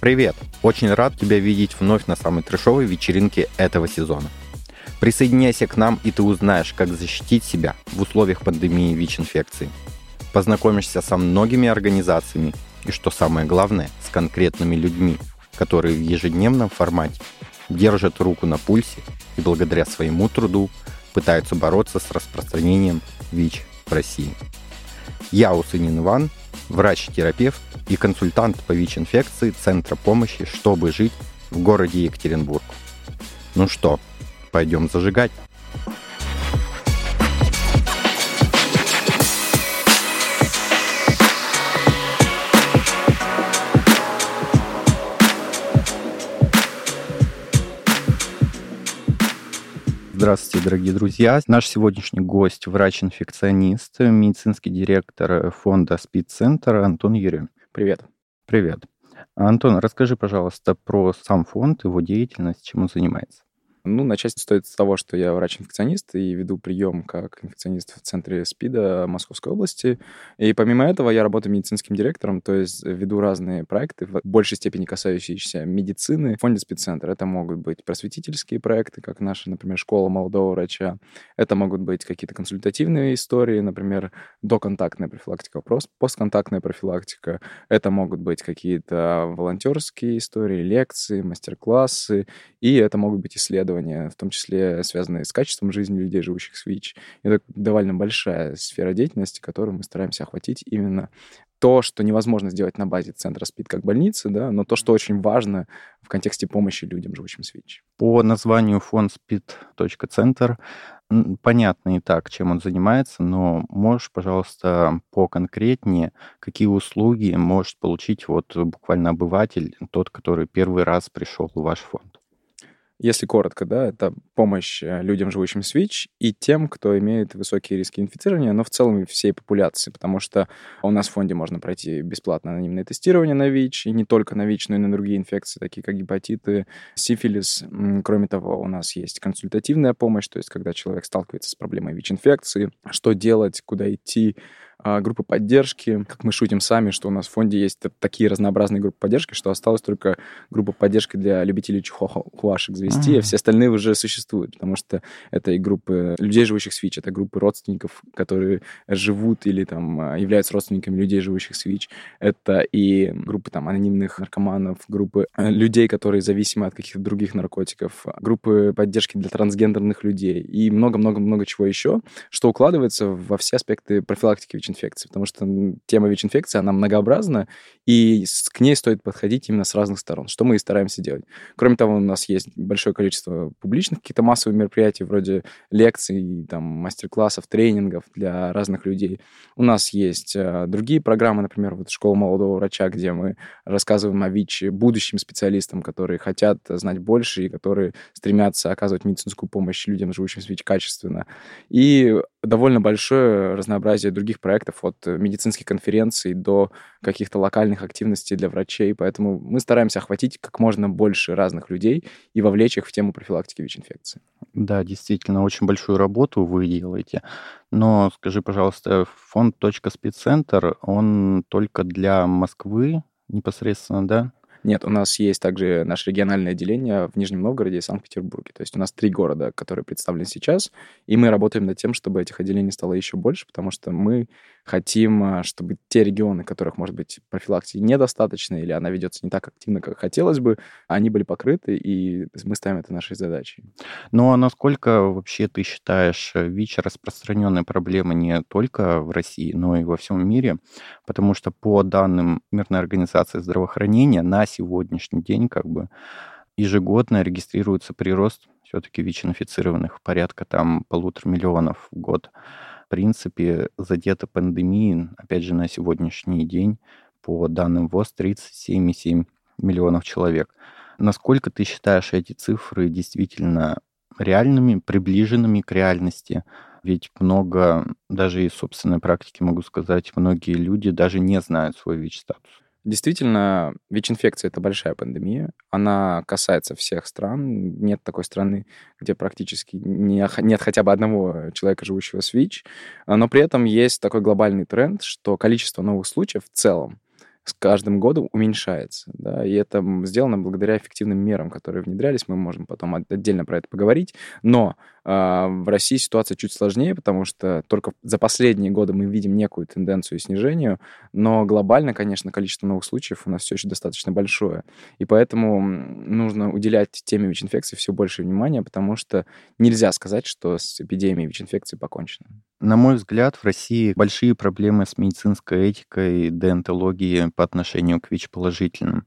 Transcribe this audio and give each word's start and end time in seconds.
Привет! 0.00 0.36
Очень 0.62 0.94
рад 0.94 1.18
тебя 1.18 1.38
видеть 1.38 1.76
вновь 1.78 2.06
на 2.06 2.14
самой 2.16 2.42
трешовой 2.42 2.86
вечеринке 2.86 3.48
этого 3.56 3.88
сезона. 3.88 4.28
Присоединяйся 5.00 5.66
к 5.66 5.76
нам, 5.76 5.98
и 6.04 6.10
ты 6.12 6.22
узнаешь, 6.22 6.72
как 6.72 6.88
защитить 6.88 7.44
себя 7.44 7.74
в 7.88 8.00
условиях 8.00 8.40
пандемии 8.42 8.94
ВИЧ-инфекции. 8.94 9.68
Познакомишься 10.32 11.02
со 11.02 11.16
многими 11.16 11.68
организациями 11.68 12.54
и, 12.84 12.92
что 12.92 13.10
самое 13.10 13.46
главное, 13.46 13.90
с 14.06 14.10
конкретными 14.10 14.76
людьми, 14.76 15.18
которые 15.56 15.96
в 15.96 16.00
ежедневном 16.00 16.68
формате 16.68 17.20
держат 17.68 18.20
руку 18.20 18.46
на 18.46 18.56
пульсе 18.56 19.00
и 19.36 19.40
благодаря 19.40 19.84
своему 19.84 20.28
труду 20.28 20.70
пытаются 21.18 21.56
бороться 21.56 21.98
с 21.98 22.12
распространением 22.12 23.02
ВИЧ 23.32 23.64
в 23.86 23.92
России. 23.92 24.32
Я 25.32 25.52
Усынин 25.52 25.98
Иван, 25.98 26.30
врач-терапевт 26.68 27.60
и 27.88 27.96
консультант 27.96 28.62
по 28.62 28.70
ВИЧ-инфекции 28.70 29.50
Центра 29.50 29.96
помощи 29.96 30.44
«Чтобы 30.44 30.92
жить» 30.92 31.12
в 31.50 31.58
городе 31.58 32.04
Екатеринбург. 32.04 32.62
Ну 33.56 33.66
что, 33.66 33.98
пойдем 34.52 34.88
зажигать? 34.88 35.32
Здравствуйте, 50.20 50.64
дорогие 50.64 50.92
друзья. 50.92 51.40
Наш 51.46 51.68
сегодняшний 51.68 52.18
гость– 52.18 52.66
врач-инфекционист, 52.66 54.00
медицинский 54.00 54.68
директор 54.68 55.52
фонда 55.52 55.96
СПИД-центр 55.96 56.74
Антон 56.74 57.12
Юрьев. 57.12 57.46
Привет. 57.70 58.02
Привет. 58.44 58.80
Антон, 59.36 59.78
расскажи, 59.78 60.16
пожалуйста, 60.16 60.74
про 60.74 61.12
сам 61.12 61.44
фонд, 61.44 61.84
его 61.84 62.00
деятельность, 62.00 62.64
чем 62.64 62.82
он 62.82 62.88
занимается. 62.92 63.44
Ну, 63.88 64.04
начать 64.04 64.32
стоит 64.32 64.66
с 64.66 64.74
того, 64.74 64.98
что 64.98 65.16
я 65.16 65.32
врач-инфекционист 65.32 66.14
и 66.14 66.34
веду 66.34 66.58
прием 66.58 67.02
как 67.02 67.38
инфекционист 67.42 67.96
в 67.96 68.02
центре 68.02 68.44
СПИДа 68.44 69.06
Московской 69.08 69.52
области. 69.52 69.98
И 70.36 70.52
помимо 70.52 70.84
этого 70.84 71.08
я 71.08 71.22
работаю 71.22 71.54
медицинским 71.54 71.96
директором, 71.96 72.42
то 72.42 72.54
есть 72.54 72.84
веду 72.84 73.20
разные 73.20 73.64
проекты, 73.64 74.04
в 74.06 74.20
большей 74.24 74.56
степени 74.56 74.84
касающиеся 74.84 75.64
медицины 75.64 76.36
в 76.36 76.40
фонде 76.40 76.60
СПИД-центра. 76.60 77.12
Это 77.12 77.24
могут 77.24 77.60
быть 77.60 77.82
просветительские 77.82 78.60
проекты, 78.60 79.00
как 79.00 79.20
наша, 79.20 79.48
например, 79.48 79.78
школа 79.78 80.10
молодого 80.10 80.52
врача. 80.52 80.98
Это 81.38 81.54
могут 81.54 81.80
быть 81.80 82.04
какие-то 82.04 82.34
консультативные 82.34 83.14
истории, 83.14 83.60
например, 83.60 84.12
доконтактная 84.42 85.08
профилактика, 85.08 85.62
постконтактная 85.98 86.60
профилактика. 86.60 87.40
Это 87.70 87.90
могут 87.90 88.20
быть 88.20 88.42
какие-то 88.42 89.32
волонтерские 89.34 90.18
истории, 90.18 90.62
лекции, 90.62 91.22
мастер-классы. 91.22 92.26
И 92.60 92.74
это 92.76 92.98
могут 92.98 93.20
быть 93.20 93.36
исследования 93.36 93.77
исследования, 93.78 94.08
в 94.08 94.14
том 94.14 94.30
числе 94.30 94.82
связанные 94.82 95.24
с 95.24 95.32
качеством 95.32 95.72
жизни 95.72 95.98
людей, 95.98 96.22
живущих 96.22 96.56
с 96.56 96.66
ВИЧ. 96.66 96.96
Это 97.22 97.40
довольно 97.48 97.94
большая 97.94 98.56
сфера 98.56 98.92
деятельности, 98.92 99.40
которую 99.40 99.76
мы 99.76 99.82
стараемся 99.82 100.24
охватить 100.24 100.62
именно 100.66 101.08
то, 101.58 101.82
что 101.82 102.04
невозможно 102.04 102.50
сделать 102.50 102.78
на 102.78 102.86
базе 102.86 103.10
центра 103.10 103.44
СПИД 103.44 103.66
как 103.66 103.80
больницы, 103.82 104.28
да, 104.28 104.52
но 104.52 104.64
то, 104.64 104.76
что 104.76 104.92
очень 104.92 105.20
важно 105.20 105.66
в 106.02 106.08
контексте 106.08 106.46
помощи 106.46 106.84
людям, 106.84 107.16
живущим 107.16 107.42
с 107.42 107.52
ВИЧ. 107.52 107.82
По 107.96 108.22
названию 108.22 108.78
фонд 108.78 109.12
СПИД.центр 109.12 110.58
понятно 111.42 111.96
и 111.96 112.00
так, 112.00 112.30
чем 112.30 112.52
он 112.52 112.60
занимается, 112.60 113.24
но 113.24 113.64
можешь, 113.70 114.12
пожалуйста, 114.12 115.00
поконкретнее, 115.10 116.12
какие 116.38 116.68
услуги 116.68 117.34
может 117.34 117.78
получить 117.78 118.28
вот 118.28 118.56
буквально 118.56 119.10
обыватель, 119.10 119.76
тот, 119.90 120.10
который 120.10 120.46
первый 120.46 120.84
раз 120.84 121.10
пришел 121.10 121.50
в 121.52 121.60
ваш 121.60 121.80
фонд? 121.80 122.17
Если 123.00 123.26
коротко, 123.26 123.64
да, 123.64 123.86
это 123.86 124.12
помощь 124.34 124.82
э, 124.82 125.02
людям, 125.02 125.30
живущим 125.30 125.62
с 125.62 125.72
ВИЧ, 125.72 126.08
и 126.18 126.32
тем, 126.32 126.66
кто 126.66 126.98
имеет 126.98 127.36
высокие 127.36 127.78
риски 127.78 128.00
инфицирования, 128.00 128.52
но 128.52 128.64
в 128.64 128.70
целом 128.70 129.06
всей 129.06 129.32
популяции, 129.32 129.92
потому 129.92 130.18
что 130.18 130.48
у 130.82 130.90
нас 130.90 131.08
в 131.08 131.12
фонде 131.12 131.34
можно 131.34 131.60
пройти 131.60 132.02
бесплатно 132.02 132.52
анонимное 132.52 132.84
тестирование 132.84 133.36
на 133.36 133.48
ВИЧ, 133.48 133.86
и 133.86 133.92
не 133.92 134.04
только 134.04 134.36
на 134.36 134.46
ВИЧ, 134.46 134.70
но 134.70 134.74
и 134.74 134.78
на 134.78 134.90
другие 134.90 135.16
инфекции, 135.16 135.60
такие 135.60 135.82
как 135.82 135.94
гепатиты, 135.94 136.66
сифилис. 136.96 137.64
Кроме 138.02 138.26
того, 138.26 138.60
у 138.60 138.66
нас 138.66 138.96
есть 138.96 139.20
консультативная 139.20 139.94
помощь, 139.94 140.26
то 140.26 140.38
есть 140.38 140.48
когда 140.48 140.72
человек 140.72 141.04
сталкивается 141.04 141.50
с 141.50 141.54
проблемой 141.54 141.94
ВИЧ-инфекции, 141.94 142.72
что 142.90 143.12
делать, 143.12 143.62
куда 143.64 143.94
идти, 143.94 144.36
группы 144.82 145.22
поддержки. 145.22 146.04
Как 146.08 146.24
мы 146.24 146.32
шутим 146.32 146.60
сами, 146.60 146.90
что 146.90 147.08
у 147.08 147.10
нас 147.10 147.26
в 147.26 147.32
фонде 147.32 147.60
есть 147.60 147.80
такие 147.98 148.28
разнообразные 148.28 148.80
группы 148.80 148.96
поддержки, 148.98 149.34
что 149.34 149.50
осталось 149.50 149.82
только 149.82 150.16
группа 150.50 150.72
поддержки 150.72 151.16
для 151.16 151.42
любителей 151.44 151.82
чихуашек 151.82 152.76
завести, 152.76 153.12
mm-hmm. 153.12 153.18
а 153.18 153.22
все 153.22 153.36
остальные 153.36 153.70
уже 153.70 153.94
существуют, 153.94 154.52
потому 154.54 154.76
что 154.76 155.02
это 155.30 155.52
и 155.52 155.58
группы 155.58 156.14
людей, 156.18 156.44
живущих 156.44 156.72
с 156.72 156.82
ВИЧ, 156.82 156.98
это 156.98 157.10
группы 157.10 157.40
родственников, 157.40 158.02
которые 158.14 158.62
живут 158.86 159.46
или 159.46 159.64
там 159.64 160.00
а, 160.00 160.18
являются 160.18 160.54
родственниками 160.54 160.96
людей, 161.00 161.20
живущих 161.20 161.56
с 161.56 161.64
ВИЧ. 161.64 161.88
Это 162.20 162.60
и 162.60 163.10
группы 163.10 163.50
там 163.50 163.68
анонимных 163.68 164.18
наркоманов, 164.18 164.78
группы 164.88 165.26
э, 165.36 165.50
людей, 165.50 165.88
которые 165.88 166.20
зависимы 166.20 166.66
от 166.66 166.74
каких-то 166.74 167.00
других 167.00 167.34
наркотиков, 167.34 168.06
группы 168.20 168.72
поддержки 168.74 169.16
для 169.16 169.28
трансгендерных 169.28 170.04
людей 170.04 170.40
и 170.40 170.70
много-много-много 170.70 171.46
чего 171.46 171.66
еще, 171.66 172.00
что 172.30 172.48
укладывается 172.48 173.06
во 173.06 173.36
все 173.36 173.56
аспекты 173.56 174.02
профилактики 174.02 174.56
ВИЧ 174.56 174.67
ВИЧ-инфекции, 174.68 175.08
потому 175.08 175.26
что 175.26 175.46
тема 175.86 176.08
ВИЧ-инфекции, 176.08 176.58
она 176.58 176.72
многообразна, 176.72 177.48
и 177.86 178.24
к 178.52 178.60
ней 178.60 178.76
стоит 178.76 179.02
подходить 179.02 179.48
именно 179.48 179.64
с 179.64 179.74
разных 179.74 179.98
сторон, 179.98 180.28
что 180.28 180.44
мы 180.44 180.56
и 180.56 180.58
стараемся 180.58 181.02
делать. 181.02 181.24
Кроме 181.56 181.76
того, 181.76 181.96
у 181.96 182.00
нас 182.00 182.28
есть 182.28 182.48
большое 182.56 182.94
количество 182.94 183.52
публичных 183.60 184.00
каких-то 184.00 184.22
массовых 184.22 184.58
мероприятий, 184.58 185.04
вроде 185.04 185.42
лекций, 185.70 186.46
там, 186.48 186.62
мастер-классов, 186.62 187.46
тренингов 187.46 188.04
для 188.14 188.52
разных 188.52 188.86
людей. 188.86 189.20
У 189.56 189.62
нас 189.62 189.90
есть 189.90 190.36
э, 190.36 190.66
другие 190.66 191.00
программы, 191.00 191.42
например, 191.42 191.74
вот 191.74 191.90
«Школа 191.90 192.14
молодого 192.14 192.56
врача», 192.56 192.88
где 192.88 193.12
мы 193.12 193.36
рассказываем 193.64 194.22
о 194.22 194.28
ВИЧ 194.28 194.64
будущим 194.70 195.18
специалистам, 195.18 195.82
которые 195.82 196.18
хотят 196.18 196.58
знать 196.68 196.98
больше 196.98 197.46
и 197.46 197.48
которые 197.48 197.94
стремятся 198.12 198.70
оказывать 198.70 199.04
медицинскую 199.04 199.48
помощь 199.48 199.86
людям, 199.86 200.12
живущим 200.12 200.42
с 200.42 200.48
ВИЧ, 200.48 200.62
качественно. 200.62 201.26
И 201.68 202.14
довольно 202.42 202.80
большое 202.80 203.54
разнообразие 203.54 204.12
других 204.12 204.40
проектов, 204.40 204.84
от 204.84 205.06
медицинских 205.06 205.66
конференций 205.66 206.34
до 206.34 206.70
каких-то 207.02 207.38
локальных 207.38 207.82
активностей 207.82 208.36
для 208.36 208.48
врачей. 208.48 208.94
Поэтому 208.94 209.38
мы 209.40 209.60
стараемся 209.60 209.98
охватить 209.98 210.38
как 210.40 210.58
можно 210.60 210.88
больше 210.88 211.34
разных 211.34 211.70
людей 211.70 212.04
и 212.34 212.42
вовлечь 212.42 212.78
их 212.78 212.86
в 212.86 212.92
тему 212.92 213.12
профилактики 213.12 213.62
ВИЧ-инфекции. 213.62 214.20
Да, 214.54 214.84
действительно, 214.84 215.42
очень 215.42 215.66
большую 215.66 215.98
работу 215.98 216.44
вы 216.44 216.66
делаете. 216.66 217.22
Но 217.70 218.10
скажи, 218.14 218.42
пожалуйста, 218.42 219.04
фонд 219.14 219.56
«Спеццентр», 219.90 220.76
он 220.80 221.44
только 221.48 221.84
для 221.84 222.26
Москвы 222.26 223.02
непосредственно, 223.28 224.06
да? 224.06 224.32
Нет, 224.68 224.84
у 224.84 224.90
нас 224.90 225.18
есть 225.18 225.40
также 225.40 225.84
наше 225.84 226.10
региональное 226.10 226.52
отделение 226.52 227.08
в 227.08 227.16
Нижнем 227.16 227.40
Новгороде 227.40 227.78
и 227.78 227.80
Санкт-Петербурге. 227.80 228.52
То 228.54 228.60
есть 228.60 228.76
у 228.76 228.78
нас 228.78 228.92
три 228.92 229.08
города, 229.08 229.50
которые 229.54 229.82
представлены 229.82 230.26
сейчас, 230.26 230.70
и 231.06 231.16
мы 231.16 231.30
работаем 231.30 231.64
над 231.64 231.78
тем, 231.78 231.94
чтобы 231.94 232.20
этих 232.20 232.38
отделений 232.38 232.70
стало 232.70 232.92
еще 232.92 233.16
больше, 233.16 233.46
потому 233.46 233.70
что 233.70 233.92
мы 233.92 234.26
хотим, 234.68 235.22
а, 235.24 235.42
чтобы 235.42 235.78
те 235.88 236.04
регионы, 236.04 236.44
которых, 236.44 236.76
может 236.76 236.94
быть, 236.94 237.20
профилактики 237.30 237.78
недостаточно, 237.78 238.56
или 238.56 238.72
она 238.72 238.90
ведется 238.90 239.20
не 239.22 239.30
так 239.30 239.48
активно, 239.48 239.80
как 239.80 239.98
хотелось 239.98 240.38
бы, 240.38 240.58
они 240.86 241.08
были 241.08 241.22
покрыты, 241.22 241.74
и 241.74 242.26
мы 242.44 242.54
ставим 242.54 242.78
это 242.78 242.92
нашей 242.92 243.16
задачей. 243.16 243.64
Ну 244.12 244.32
а 244.32 244.36
насколько 244.36 245.00
вообще 245.00 245.48
ты 245.48 245.62
считаешь 245.62 246.32
э, 246.34 246.46
ВИЧ 246.46 246.80
распространенной 246.80 247.62
проблемой 247.62 248.16
не 248.16 248.42
только 248.42 249.00
в 249.00 249.10
России, 249.10 249.54
но 249.54 249.76
и 249.76 249.84
во 249.84 249.96
всем 249.96 250.28
мире? 250.28 250.58
Потому 251.06 251.32
что 251.32 251.50
по 251.50 251.82
данным 251.82 252.42
Мирной 252.52 252.80
организации 252.80 253.38
здравоохранения 253.38 254.20
на 254.20 254.44
сегодняшний 254.58 255.22
день 255.22 255.48
как 255.48 255.66
бы 255.66 255.88
ежегодно 256.56 257.22
регистрируется 257.22 257.94
прирост 257.94 258.48
все-таки 258.64 259.02
ВИЧ-инфицированных 259.02 260.02
порядка 260.02 260.44
там 260.44 260.84
полутора 260.88 261.30
миллионов 261.30 261.88
в 261.90 261.98
год 261.98 262.30
в 262.88 262.90
принципе, 262.90 263.68
задета 263.76 264.26
пандемией, 264.26 265.10
опять 265.18 265.42
же, 265.42 265.52
на 265.52 265.68
сегодняшний 265.68 266.46
день, 266.46 266.78
по 267.20 267.46
данным 267.46 267.86
ВОЗ, 267.88 268.14
37,7 268.18 269.26
миллионов 269.58 270.04
человек. 270.04 270.54
Насколько 270.96 271.50
ты 271.50 271.64
считаешь 271.64 272.14
эти 272.14 272.32
цифры 272.32 272.88
действительно 272.88 273.76
реальными, 274.18 274.80
приближенными 274.80 275.60
к 275.60 275.70
реальности? 275.70 276.44
Ведь 276.82 277.10
много, 277.20 277.86
даже 278.08 278.46
из 278.46 278.54
собственной 278.54 279.00
практики 279.00 279.42
могу 279.42 279.60
сказать, 279.60 280.16
многие 280.16 280.54
люди 280.54 280.90
даже 280.90 281.20
не 281.20 281.42
знают 281.42 281.76
свой 281.76 281.98
ВИЧ-статус. 281.98 282.50
Действительно, 282.88 283.74
ВИЧ-инфекция— 283.90 284.48
это 284.48 284.62
большая 284.62 284.94
пандемия. 284.94 285.50
Она 285.70 286.22
касается 286.26 286.74
всех 286.74 287.06
стран. 287.06 287.74
Нет 287.82 288.00
такой 288.02 288.24
страны, 288.24 288.64
где 288.98 289.14
практически 289.14 289.76
не, 289.76 290.26
нет 290.38 290.62
хотя 290.62 290.82
бы 290.82 290.90
одного 290.90 291.50
человека, 291.52 291.84
живущего 291.84 292.22
с 292.22 292.32
ВИЧ. 292.32 292.64
Но 293.06 293.28
при 293.28 293.42
этом 293.42 293.64
есть 293.64 294.00
такой 294.00 294.22
глобальный 294.22 294.64
тренд, 294.64 295.02
что 295.02 295.36
количество 295.36 295.82
новых 295.82 296.06
случаев 296.06 296.44
в 296.46 296.56
целом 296.56 296.98
с 297.44 297.52
каждым 297.52 298.00
годом 298.00 298.30
уменьшается. 298.32 299.10
Да, 299.12 299.44
и 299.44 299.52
это 299.52 299.84
сделано 300.04 300.38
благодаря 300.38 300.78
эффективным 300.78 301.18
мерам, 301.18 301.50
которые 301.50 301.82
внедрялись. 301.82 302.26
Мы 302.26 302.36
можем 302.36 302.64
потом 302.64 302.94
отдельно 302.94 303.44
про 303.44 303.58
это 303.58 303.68
поговорить. 303.68 304.14
Но 304.42 304.76
в 305.08 305.70
России 305.70 305.96
ситуация 305.96 306.36
чуть 306.36 306.52
сложнее, 306.52 306.94
потому 306.94 307.24
что 307.24 307.62
только 307.66 307.92
за 308.02 308.18
последние 308.18 308.70
годы 308.70 308.92
мы 308.92 309.06
видим 309.06 309.36
некую 309.36 309.66
тенденцию 309.66 310.18
снижению, 310.18 310.80
но 311.14 311.46
глобально, 311.46 311.94
конечно, 311.94 312.30
количество 312.30 312.66
новых 312.66 312.84
случаев 312.84 313.22
у 313.24 313.30
нас 313.30 313.42
все 313.42 313.54
еще 313.54 313.68
достаточно 313.68 314.12
большое. 314.12 314.64
И 314.98 315.06
поэтому 315.06 315.62
нужно 315.62 316.52
уделять 316.52 316.90
теме 317.04 317.26
ВИЧ-инфекции 317.28 317.74
все 317.74 317.94
больше 317.94 318.22
внимания, 318.22 318.62
потому 318.62 318.96
что 318.96 319.24
нельзя 319.58 319.92
сказать, 319.92 320.26
что 320.26 320.58
с 320.58 320.78
эпидемией 320.78 321.26
ВИЧ-инфекции 321.28 321.78
покончено. 321.78 322.28
На 322.60 322.76
мой 322.76 322.96
взгляд, 322.96 323.36
в 323.36 323.44
России 323.44 323.94
большие 323.94 324.34
проблемы 324.34 324.84
с 324.84 324.98
медицинской 324.98 325.70
этикой 325.70 326.26
и 326.26 326.30
деонтологией 326.30 327.30
по 327.30 327.44
отношению 327.44 328.00
к 328.00 328.10
ВИЧ-положительным. 328.10 329.06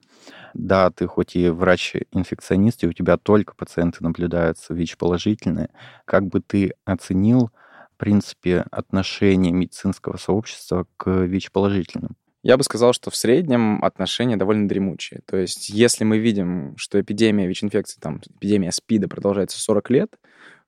Да, 0.54 0.90
ты 0.90 1.08
хоть 1.08 1.36
и 1.36 1.50
врач-инфекционист, 1.50 2.84
и 2.84 2.88
у 2.88 2.94
тебя 2.94 3.18
только 3.18 3.54
пациенты 3.56 4.04
наблюдаются 4.04 4.74
ВИЧ-положительные. 4.74 5.70
Как 6.06 6.28
бы 6.28 6.42
ты 6.42 6.74
оценил, 6.86 7.52
в 7.96 7.98
принципе, 7.98 8.66
отношение 8.72 9.52
медицинского 9.52 10.18
сообщества 10.18 10.88
к 10.98 11.10
ВИЧ-положительным? 11.10 12.16
Я 12.44 12.58
бы 12.58 12.64
сказал, 12.64 12.94
что 12.94 13.12
в 13.12 13.16
среднем 13.16 13.84
отношения 13.84 14.36
довольно 14.36 14.68
дремучие. 14.68 15.22
То 15.26 15.38
есть 15.38 15.70
если 15.70 16.04
мы 16.04 16.18
видим, 16.18 16.76
что 16.76 17.00
эпидемия 17.00 17.46
ВИЧ-инфекции, 17.48 18.00
там, 18.00 18.20
эпидемия 18.38 18.72
СПИДа 18.72 19.08
продолжается 19.08 19.60
40 19.60 19.90
лет, 19.92 20.16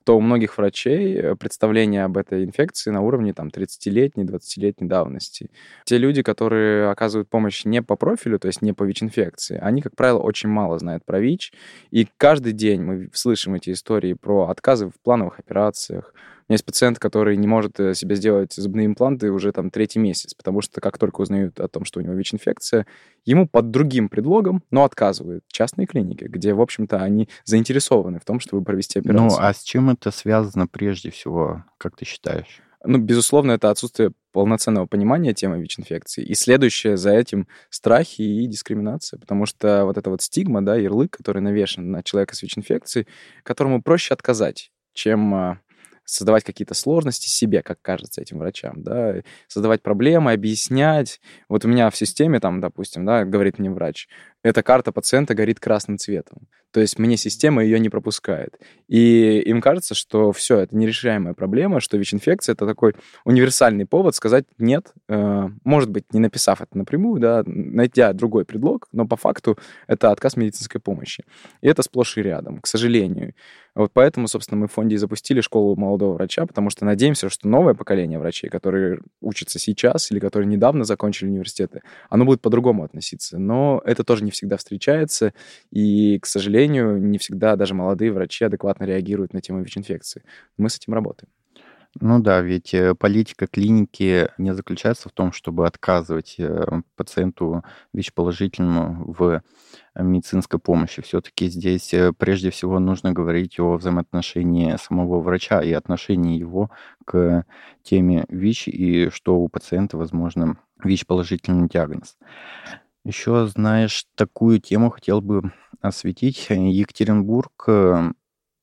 то 0.04 0.16
у 0.16 0.20
многих 0.20 0.58
врачей 0.58 1.14
э, 1.16 1.34
представление 1.36 2.04
об 2.04 2.16
этой 2.16 2.44
инфекции 2.44 2.90
на 2.90 3.00
уровне 3.00 3.32
там 3.32 3.48
30-летней, 3.48 4.24
20-летней 4.24 4.86
давности. 4.86 5.50
Те 5.84 5.98
люди, 5.98 6.22
которые 6.22 6.90
оказывают 6.90 7.28
помощь 7.28 7.64
не 7.64 7.82
по 7.82 7.96
профилю, 7.96 8.38
то 8.38 8.46
есть 8.46 8.62
не 8.62 8.72
по 8.72 8.84
ВИЧ-инфекции, 8.84 9.58
они, 9.60 9.82
как 9.82 9.96
правило, 9.96 10.18
очень 10.18 10.48
мало 10.50 10.78
знают 10.78 11.04
про 11.04 11.20
ВИЧ, 11.20 11.52
и 11.90 12.06
каждый 12.18 12.52
день 12.52 12.82
мы 12.82 13.08
слышим 13.12 13.54
эти 13.54 13.72
истории 13.72 14.12
про 14.12 14.48
отказы 14.48 14.88
в 14.88 15.00
плановых 15.02 15.38
операциях, 15.38 16.12
меня 16.48 16.54
есть 16.54 16.64
пациент, 16.64 16.98
который 16.98 17.36
не 17.36 17.46
может 17.46 17.80
э, 17.80 17.94
себе 17.94 18.16
сделать 18.16 18.52
зубные 18.52 18.86
импланты 18.86 19.30
уже 19.30 19.52
там 19.52 19.70
третий 19.70 19.98
месяц, 19.98 20.34
потому 20.34 20.60
что 20.60 20.80
как 20.80 20.98
только 20.98 21.22
узнают 21.22 21.58
о 21.60 21.68
том, 21.68 21.84
что 21.84 22.00
у 22.00 22.02
него 22.02 22.14
ВИЧ-инфекция, 22.14 22.86
ему 23.24 23.48
под 23.48 23.70
другим 23.70 24.08
предлогом, 24.08 24.62
но 24.70 24.84
отказывают 24.84 25.44
частные 25.48 25.86
клиники, 25.86 26.24
где, 26.24 26.52
в 26.52 26.60
общем-то, 26.60 27.02
они 27.02 27.28
заинтересованы 27.44 28.20
в 28.20 28.24
том, 28.24 28.40
чтобы 28.40 28.62
провести 28.62 28.98
ну, 28.98 29.10
операцию. 29.10 29.40
Ну, 29.40 29.46
а 29.46 29.54
с 29.54 29.62
чем 29.62 29.90
это 29.90 30.10
связано 30.10 30.66
прежде 30.66 31.10
всего, 31.10 31.64
как 31.78 31.96
ты 31.96 32.04
считаешь? 32.04 32.62
Ну, 32.86 32.98
безусловно, 32.98 33.52
это 33.52 33.70
отсутствие 33.70 34.12
полноценного 34.32 34.86
понимания 34.86 35.32
темы 35.32 35.60
ВИЧ-инфекции. 35.60 36.22
И 36.22 36.34
следующее 36.34 36.98
за 36.98 37.12
этим 37.12 37.48
страхи 37.70 38.20
и 38.20 38.46
дискриминация, 38.46 39.18
потому 39.18 39.46
что 39.46 39.86
вот 39.86 39.96
эта 39.96 40.10
вот 40.10 40.20
стигма, 40.20 40.62
да, 40.62 40.76
ярлык, 40.76 41.16
который 41.16 41.40
навешен 41.40 41.90
на 41.90 42.02
человека 42.02 42.34
с 42.36 42.42
ВИЧ-инфекцией, 42.42 43.06
которому 43.42 43.82
проще 43.82 44.12
отказать, 44.12 44.70
чем 44.92 45.34
а, 45.34 45.60
создавать 46.04 46.44
какие-то 46.44 46.74
сложности 46.74 47.28
себе, 47.28 47.62
как 47.62 47.80
кажется 47.82 48.20
этим 48.20 48.38
врачам, 48.38 48.82
да, 48.82 49.22
создавать 49.48 49.82
проблемы, 49.82 50.32
объяснять. 50.32 51.20
Вот 51.48 51.64
у 51.64 51.68
меня 51.68 51.90
в 51.90 51.96
системе, 51.96 52.40
там, 52.40 52.60
допустим, 52.60 53.04
да, 53.04 53.24
говорит 53.24 53.58
мне 53.58 53.70
врач, 53.70 54.08
эта 54.44 54.62
карта 54.62 54.92
пациента 54.92 55.34
горит 55.34 55.58
красным 55.58 55.98
цветом. 55.98 56.46
То 56.70 56.80
есть 56.80 56.98
мне 56.98 57.16
система 57.16 57.62
ее 57.62 57.78
не 57.78 57.88
пропускает. 57.88 58.58
И 58.88 59.40
им 59.46 59.60
кажется, 59.60 59.94
что 59.94 60.32
все, 60.32 60.58
это 60.58 60.76
нерешаемая 60.76 61.32
проблема, 61.32 61.78
что 61.78 61.96
ВИЧ-инфекция— 61.96 62.52
это 62.54 62.66
такой 62.66 62.94
универсальный 63.24 63.86
повод 63.86 64.16
сказать 64.16 64.44
«нет», 64.58 64.92
э, 65.08 65.48
может 65.62 65.90
быть, 65.90 66.12
не 66.12 66.18
написав 66.18 66.60
это 66.60 66.76
напрямую, 66.76 67.20
да, 67.20 67.44
найдя 67.46 68.12
другой 68.12 68.44
предлог, 68.44 68.88
но 68.90 69.06
по 69.06 69.16
факту 69.16 69.56
это 69.86 70.10
отказ 70.10 70.36
медицинской 70.36 70.80
помощи. 70.80 71.22
И 71.60 71.68
это 71.68 71.82
сплошь 71.82 72.18
и 72.18 72.22
рядом, 72.22 72.60
к 72.60 72.66
сожалению. 72.66 73.34
Вот 73.76 73.90
поэтому, 73.92 74.28
собственно, 74.28 74.60
мы 74.60 74.68
в 74.68 74.72
фонде 74.72 74.96
и 74.96 74.98
запустили 74.98 75.40
школу 75.40 75.76
молодого 75.76 76.14
врача, 76.14 76.46
потому 76.46 76.70
что 76.70 76.84
надеемся, 76.84 77.28
что 77.28 77.48
новое 77.48 77.74
поколение 77.74 78.18
врачей, 78.18 78.50
которые 78.50 79.00
учатся 79.20 79.58
сейчас 79.58 80.10
или 80.10 80.20
которые 80.20 80.48
недавно 80.48 80.84
закончили 80.84 81.28
университеты, 81.28 81.82
оно 82.08 82.24
будет 82.24 82.40
по-другому 82.40 82.84
относиться. 82.84 83.38
Но 83.38 83.80
это 83.84 84.04
тоже 84.04 84.24
не 84.24 84.30
всегда 84.34 84.56
встречается, 84.56 85.32
и, 85.70 86.18
к 86.18 86.26
сожалению, 86.26 86.98
не 86.98 87.18
всегда 87.18 87.56
даже 87.56 87.74
молодые 87.74 88.12
врачи 88.12 88.44
адекватно 88.44 88.84
реагируют 88.84 89.32
на 89.32 89.40
тему 89.40 89.62
ВИЧ-инфекции. 89.62 90.22
Мы 90.58 90.68
с 90.68 90.76
этим 90.76 90.94
работаем. 90.94 91.30
Ну 92.00 92.18
да, 92.18 92.40
ведь 92.40 92.74
э, 92.74 92.94
политика 92.96 93.46
клиники 93.46 94.28
не 94.36 94.52
заключается 94.52 95.08
в 95.08 95.12
том, 95.12 95.30
чтобы 95.30 95.66
отказывать 95.66 96.34
э, 96.38 96.66
пациенту 96.96 97.62
ВИЧ-положительному 97.92 99.12
в 99.12 99.42
медицинской 99.94 100.58
помощи. 100.58 101.02
Все-таки 101.02 101.48
здесь 101.48 101.94
э, 101.94 102.12
прежде 102.12 102.50
всего 102.50 102.80
нужно 102.80 103.12
говорить 103.12 103.60
о 103.60 103.76
взаимоотношении 103.76 104.76
самого 104.76 105.20
врача 105.20 105.62
и 105.62 105.72
отношении 105.72 106.36
его 106.36 106.70
к 107.04 107.44
теме 107.84 108.24
ВИЧ 108.28 108.68
и 108.68 109.08
что 109.10 109.36
у 109.36 109.48
пациента, 109.48 109.96
возможно, 109.96 110.58
ВИЧ-положительный 110.82 111.68
диагноз. 111.68 112.16
Еще, 113.04 113.46
знаешь, 113.48 114.06
такую 114.14 114.60
тему 114.60 114.90
хотел 114.90 115.20
бы 115.20 115.52
осветить. 115.82 116.46
Екатеринбург, 116.48 117.52
э, 117.66 118.12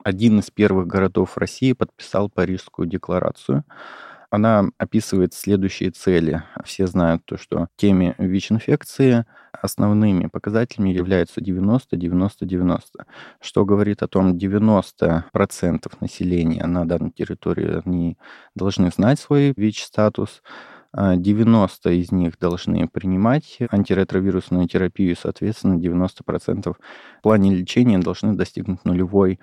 один 0.02 0.40
из 0.40 0.50
первых 0.50 0.88
городов 0.88 1.38
России, 1.38 1.74
подписал 1.74 2.28
Парижскую 2.28 2.88
декларацию. 2.88 3.64
Она 4.30 4.64
описывает 4.78 5.34
следующие 5.34 5.90
цели. 5.90 6.42
Все 6.64 6.88
знают 6.88 7.24
то, 7.24 7.36
что 7.36 7.68
теме 7.76 8.16
ВИЧ-инфекции 8.18 9.26
основными 9.52 10.26
показателями 10.26 10.90
являются 10.90 11.40
90-90-90, 11.40 12.80
что 13.40 13.64
говорит 13.64 14.02
о 14.02 14.08
том, 14.08 14.36
90% 14.36 15.92
населения 16.00 16.66
на 16.66 16.88
данной 16.88 17.10
территории 17.10 17.82
не 17.84 18.16
должны 18.54 18.90
знать 18.90 19.20
свой 19.20 19.52
ВИЧ-статус, 19.54 20.42
90 20.94 21.88
а, 21.88 21.92
из 21.92 22.12
них 22.12 22.38
должны 22.38 22.86
принимать 22.88 23.58
антиретровирусную 23.70 24.68
терапию, 24.68 25.16
соответственно, 25.16 25.78
90% 25.78 26.74
в 26.74 27.22
плане 27.22 27.54
лечения 27.54 27.98
должны 27.98 28.34
достигнуть 28.34 28.84
нулевой 28.84 29.40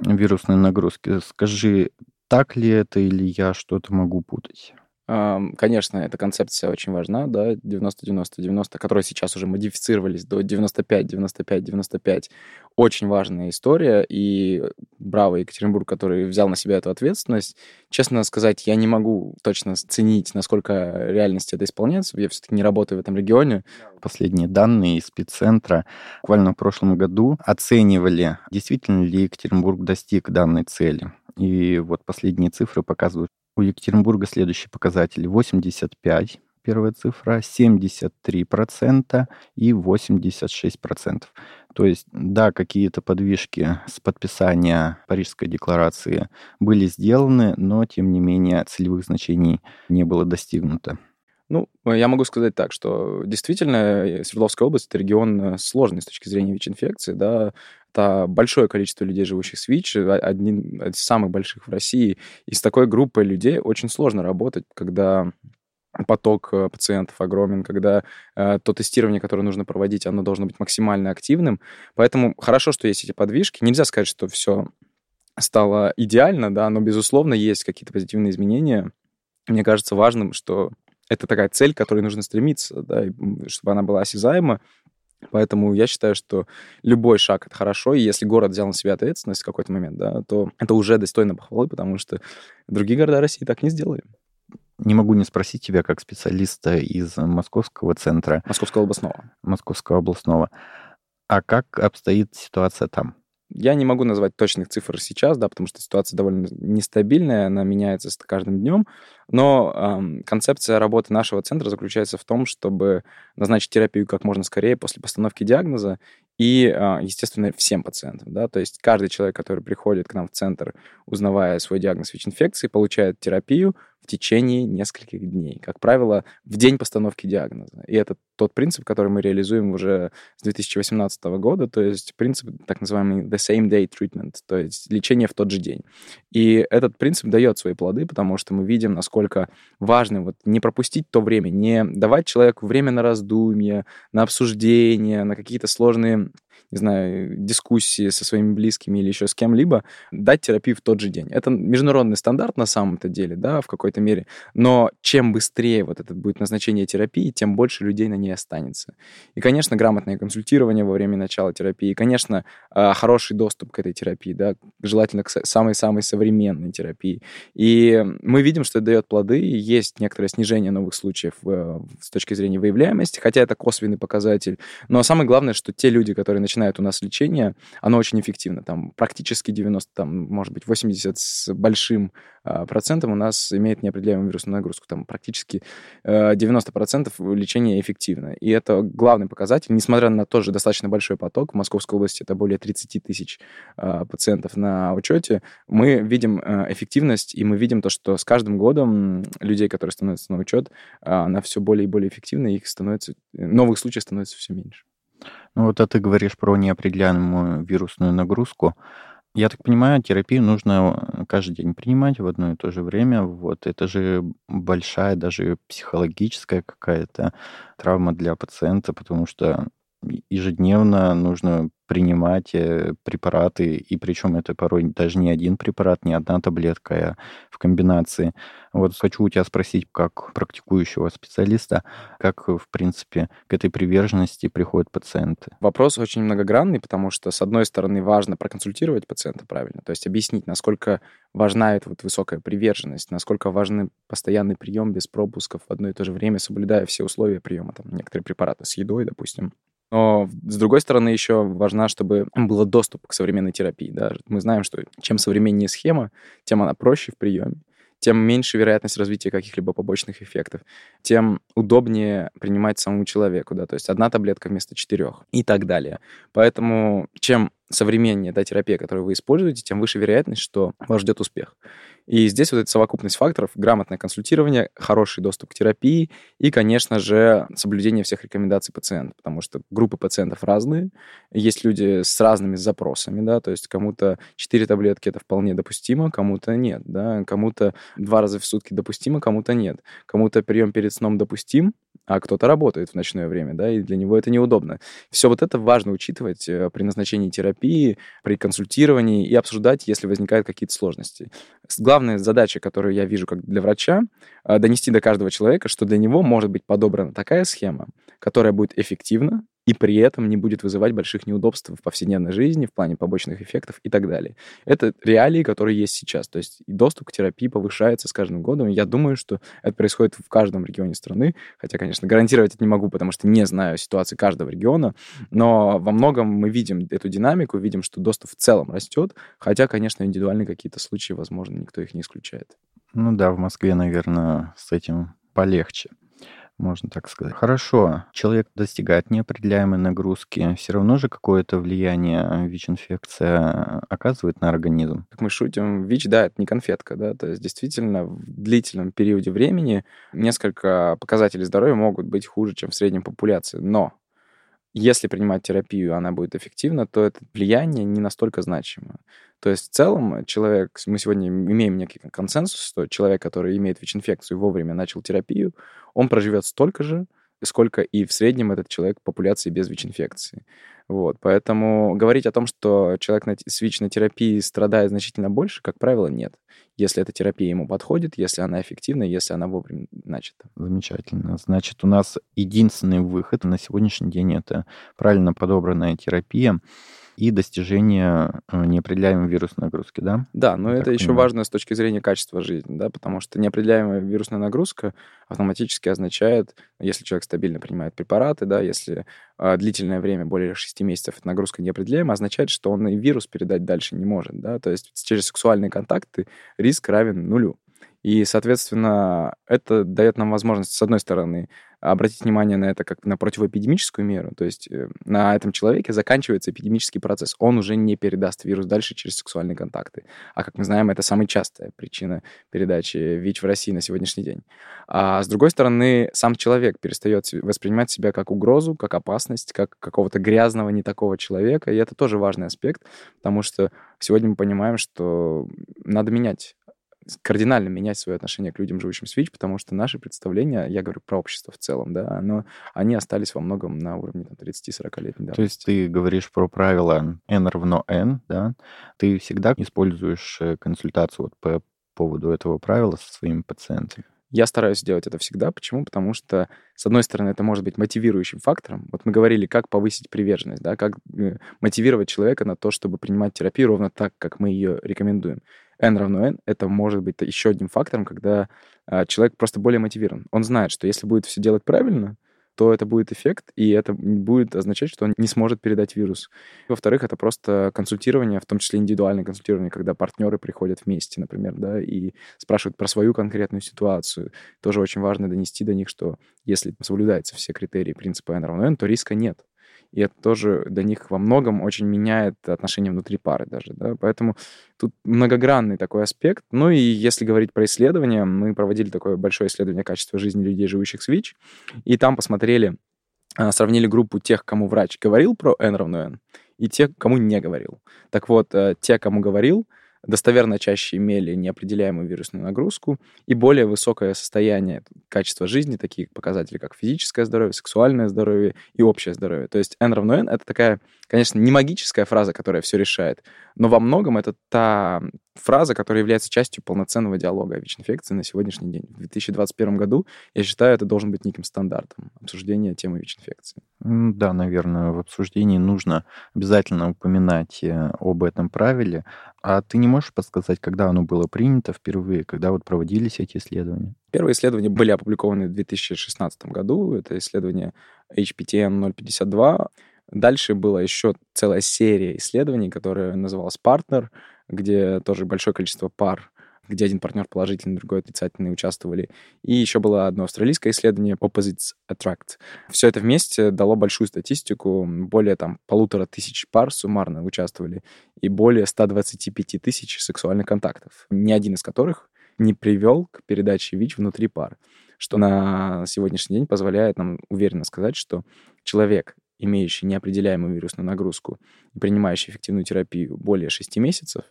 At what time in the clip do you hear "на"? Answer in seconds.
16.48-16.54, 88.66-88.72, 142.92-143.02, 144.12-144.22, 145.24-145.36, 152.56-152.66, 158.08-158.14, 190.10-190.26, 194.56-194.94, 200.32-200.38, 344.40-344.48, 373.24-373.36, 373.78-373.88, 383.44-383.56, 412.58-412.66, 413.04-413.16, 415.04-415.34, 423.72-423.80, 443.78-443.96, 462.44-462.54, 528.14-528.24, 575.18-575.84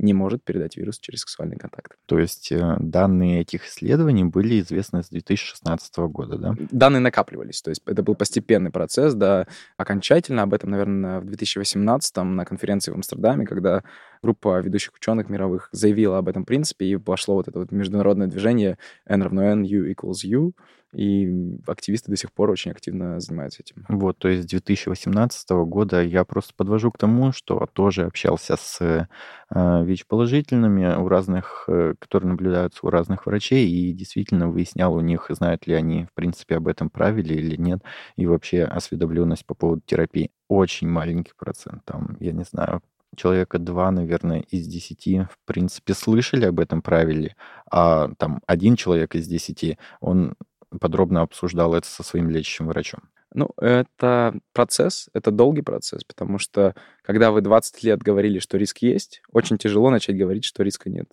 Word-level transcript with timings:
не 0.00 0.14
может 0.14 0.42
передать 0.42 0.76
вирус 0.76 0.98
через 0.98 1.20
сексуальный 1.20 1.56
контакт. 1.56 1.92
То 2.06 2.18
есть 2.18 2.50
э, 2.52 2.76
данные 2.78 3.42
этих 3.42 3.66
исследований 3.66 4.24
были 4.24 4.60
известны 4.60 5.02
с 5.02 5.10
2016 5.10 5.96
года, 5.98 6.38
да? 6.38 6.54
Данные 6.70 7.00
накапливались, 7.00 7.60
то 7.62 7.70
есть 7.70 7.82
это 7.86 8.02
был 8.02 8.14
постепенный 8.14 8.70
процесс, 8.70 9.14
да, 9.14 9.46
окончательно 9.76 10.42
об 10.42 10.54
этом, 10.54 10.70
наверное, 10.70 11.20
в 11.20 11.26
2018 11.26 12.16
на 12.16 12.44
конференции 12.44 12.90
в 12.90 12.94
Амстердаме, 12.94 13.46
когда 13.46 13.84
группа 14.22 14.60
ведущих 14.60 14.94
ученых 14.94 15.28
мировых 15.28 15.68
заявила 15.72 16.18
об 16.18 16.28
этом 16.28 16.44
принципе, 16.44 16.86
и 16.86 16.96
пошло 16.96 17.36
вот 17.36 17.48
это 17.48 17.58
вот 17.58 17.70
международное 17.70 18.26
движение 18.26 18.78
N 19.06 19.22
равно 19.22 19.42
N, 19.42 19.62
U 19.62 19.90
equals 19.90 20.24
U, 20.24 20.54
и 20.92 21.58
активисты 21.66 22.10
до 22.10 22.16
сих 22.16 22.32
пор 22.32 22.50
очень 22.50 22.70
активно 22.70 23.20
занимаются 23.20 23.62
этим. 23.62 23.84
Вот, 23.88 24.18
то 24.18 24.28
есть 24.28 24.44
с 24.44 24.46
2018 24.46 25.50
года 25.50 26.02
я 26.02 26.24
просто 26.24 26.52
подвожу 26.56 26.90
к 26.90 26.98
тому, 26.98 27.32
что 27.32 27.68
тоже 27.72 28.04
общался 28.04 28.56
с 28.56 28.80
э, 28.80 29.84
ВИЧ-положительными 29.84 30.96
у 30.96 31.08
разных, 31.08 31.64
э, 31.68 31.94
которые 31.98 32.30
наблюдаются 32.30 32.86
у 32.86 32.90
разных 32.90 33.26
врачей, 33.26 33.68
и 33.68 33.92
действительно 33.92 34.48
выяснял 34.48 34.94
у 34.94 35.00
них, 35.00 35.26
знают 35.30 35.66
ли 35.66 35.74
они, 35.74 36.06
в 36.06 36.14
принципе, 36.14 36.56
об 36.56 36.68
этом 36.68 36.90
правиле 36.90 37.36
или 37.36 37.56
нет, 37.56 37.80
и 38.16 38.26
вообще 38.26 38.64
осведомленность 38.64 39.46
по 39.46 39.54
поводу 39.54 39.82
терапии. 39.84 40.30
Очень 40.48 40.88
маленький 40.88 41.32
процент, 41.36 41.84
там, 41.84 42.16
я 42.20 42.32
не 42.32 42.44
знаю, 42.44 42.82
человека 43.16 43.58
два, 43.58 43.90
наверное, 43.90 44.40
из 44.40 44.66
десяти, 44.66 45.22
в 45.22 45.36
принципе, 45.44 45.94
слышали 45.94 46.44
об 46.46 46.60
этом 46.60 46.82
правиле, 46.82 47.36
а 47.70 48.10
там 48.18 48.40
один 48.46 48.76
человек 48.76 49.14
из 49.14 49.26
десяти, 49.26 49.78
он 50.00 50.34
подробно 50.78 51.22
обсуждал 51.22 51.74
это 51.74 51.86
со 51.86 52.02
своим 52.02 52.30
лечащим 52.30 52.66
врачом? 52.66 53.00
Ну, 53.32 53.50
это 53.58 54.34
процесс, 54.52 55.08
это 55.12 55.30
долгий 55.30 55.62
процесс, 55.62 56.02
потому 56.04 56.38
что 56.38 56.74
когда 57.02 57.30
вы 57.30 57.40
20 57.40 57.82
лет 57.84 58.02
говорили, 58.02 58.40
что 58.40 58.58
риск 58.58 58.78
есть, 58.78 59.22
очень 59.32 59.56
тяжело 59.56 59.90
начать 59.90 60.18
говорить, 60.18 60.44
что 60.44 60.62
риска 60.62 60.90
нет. 60.90 61.08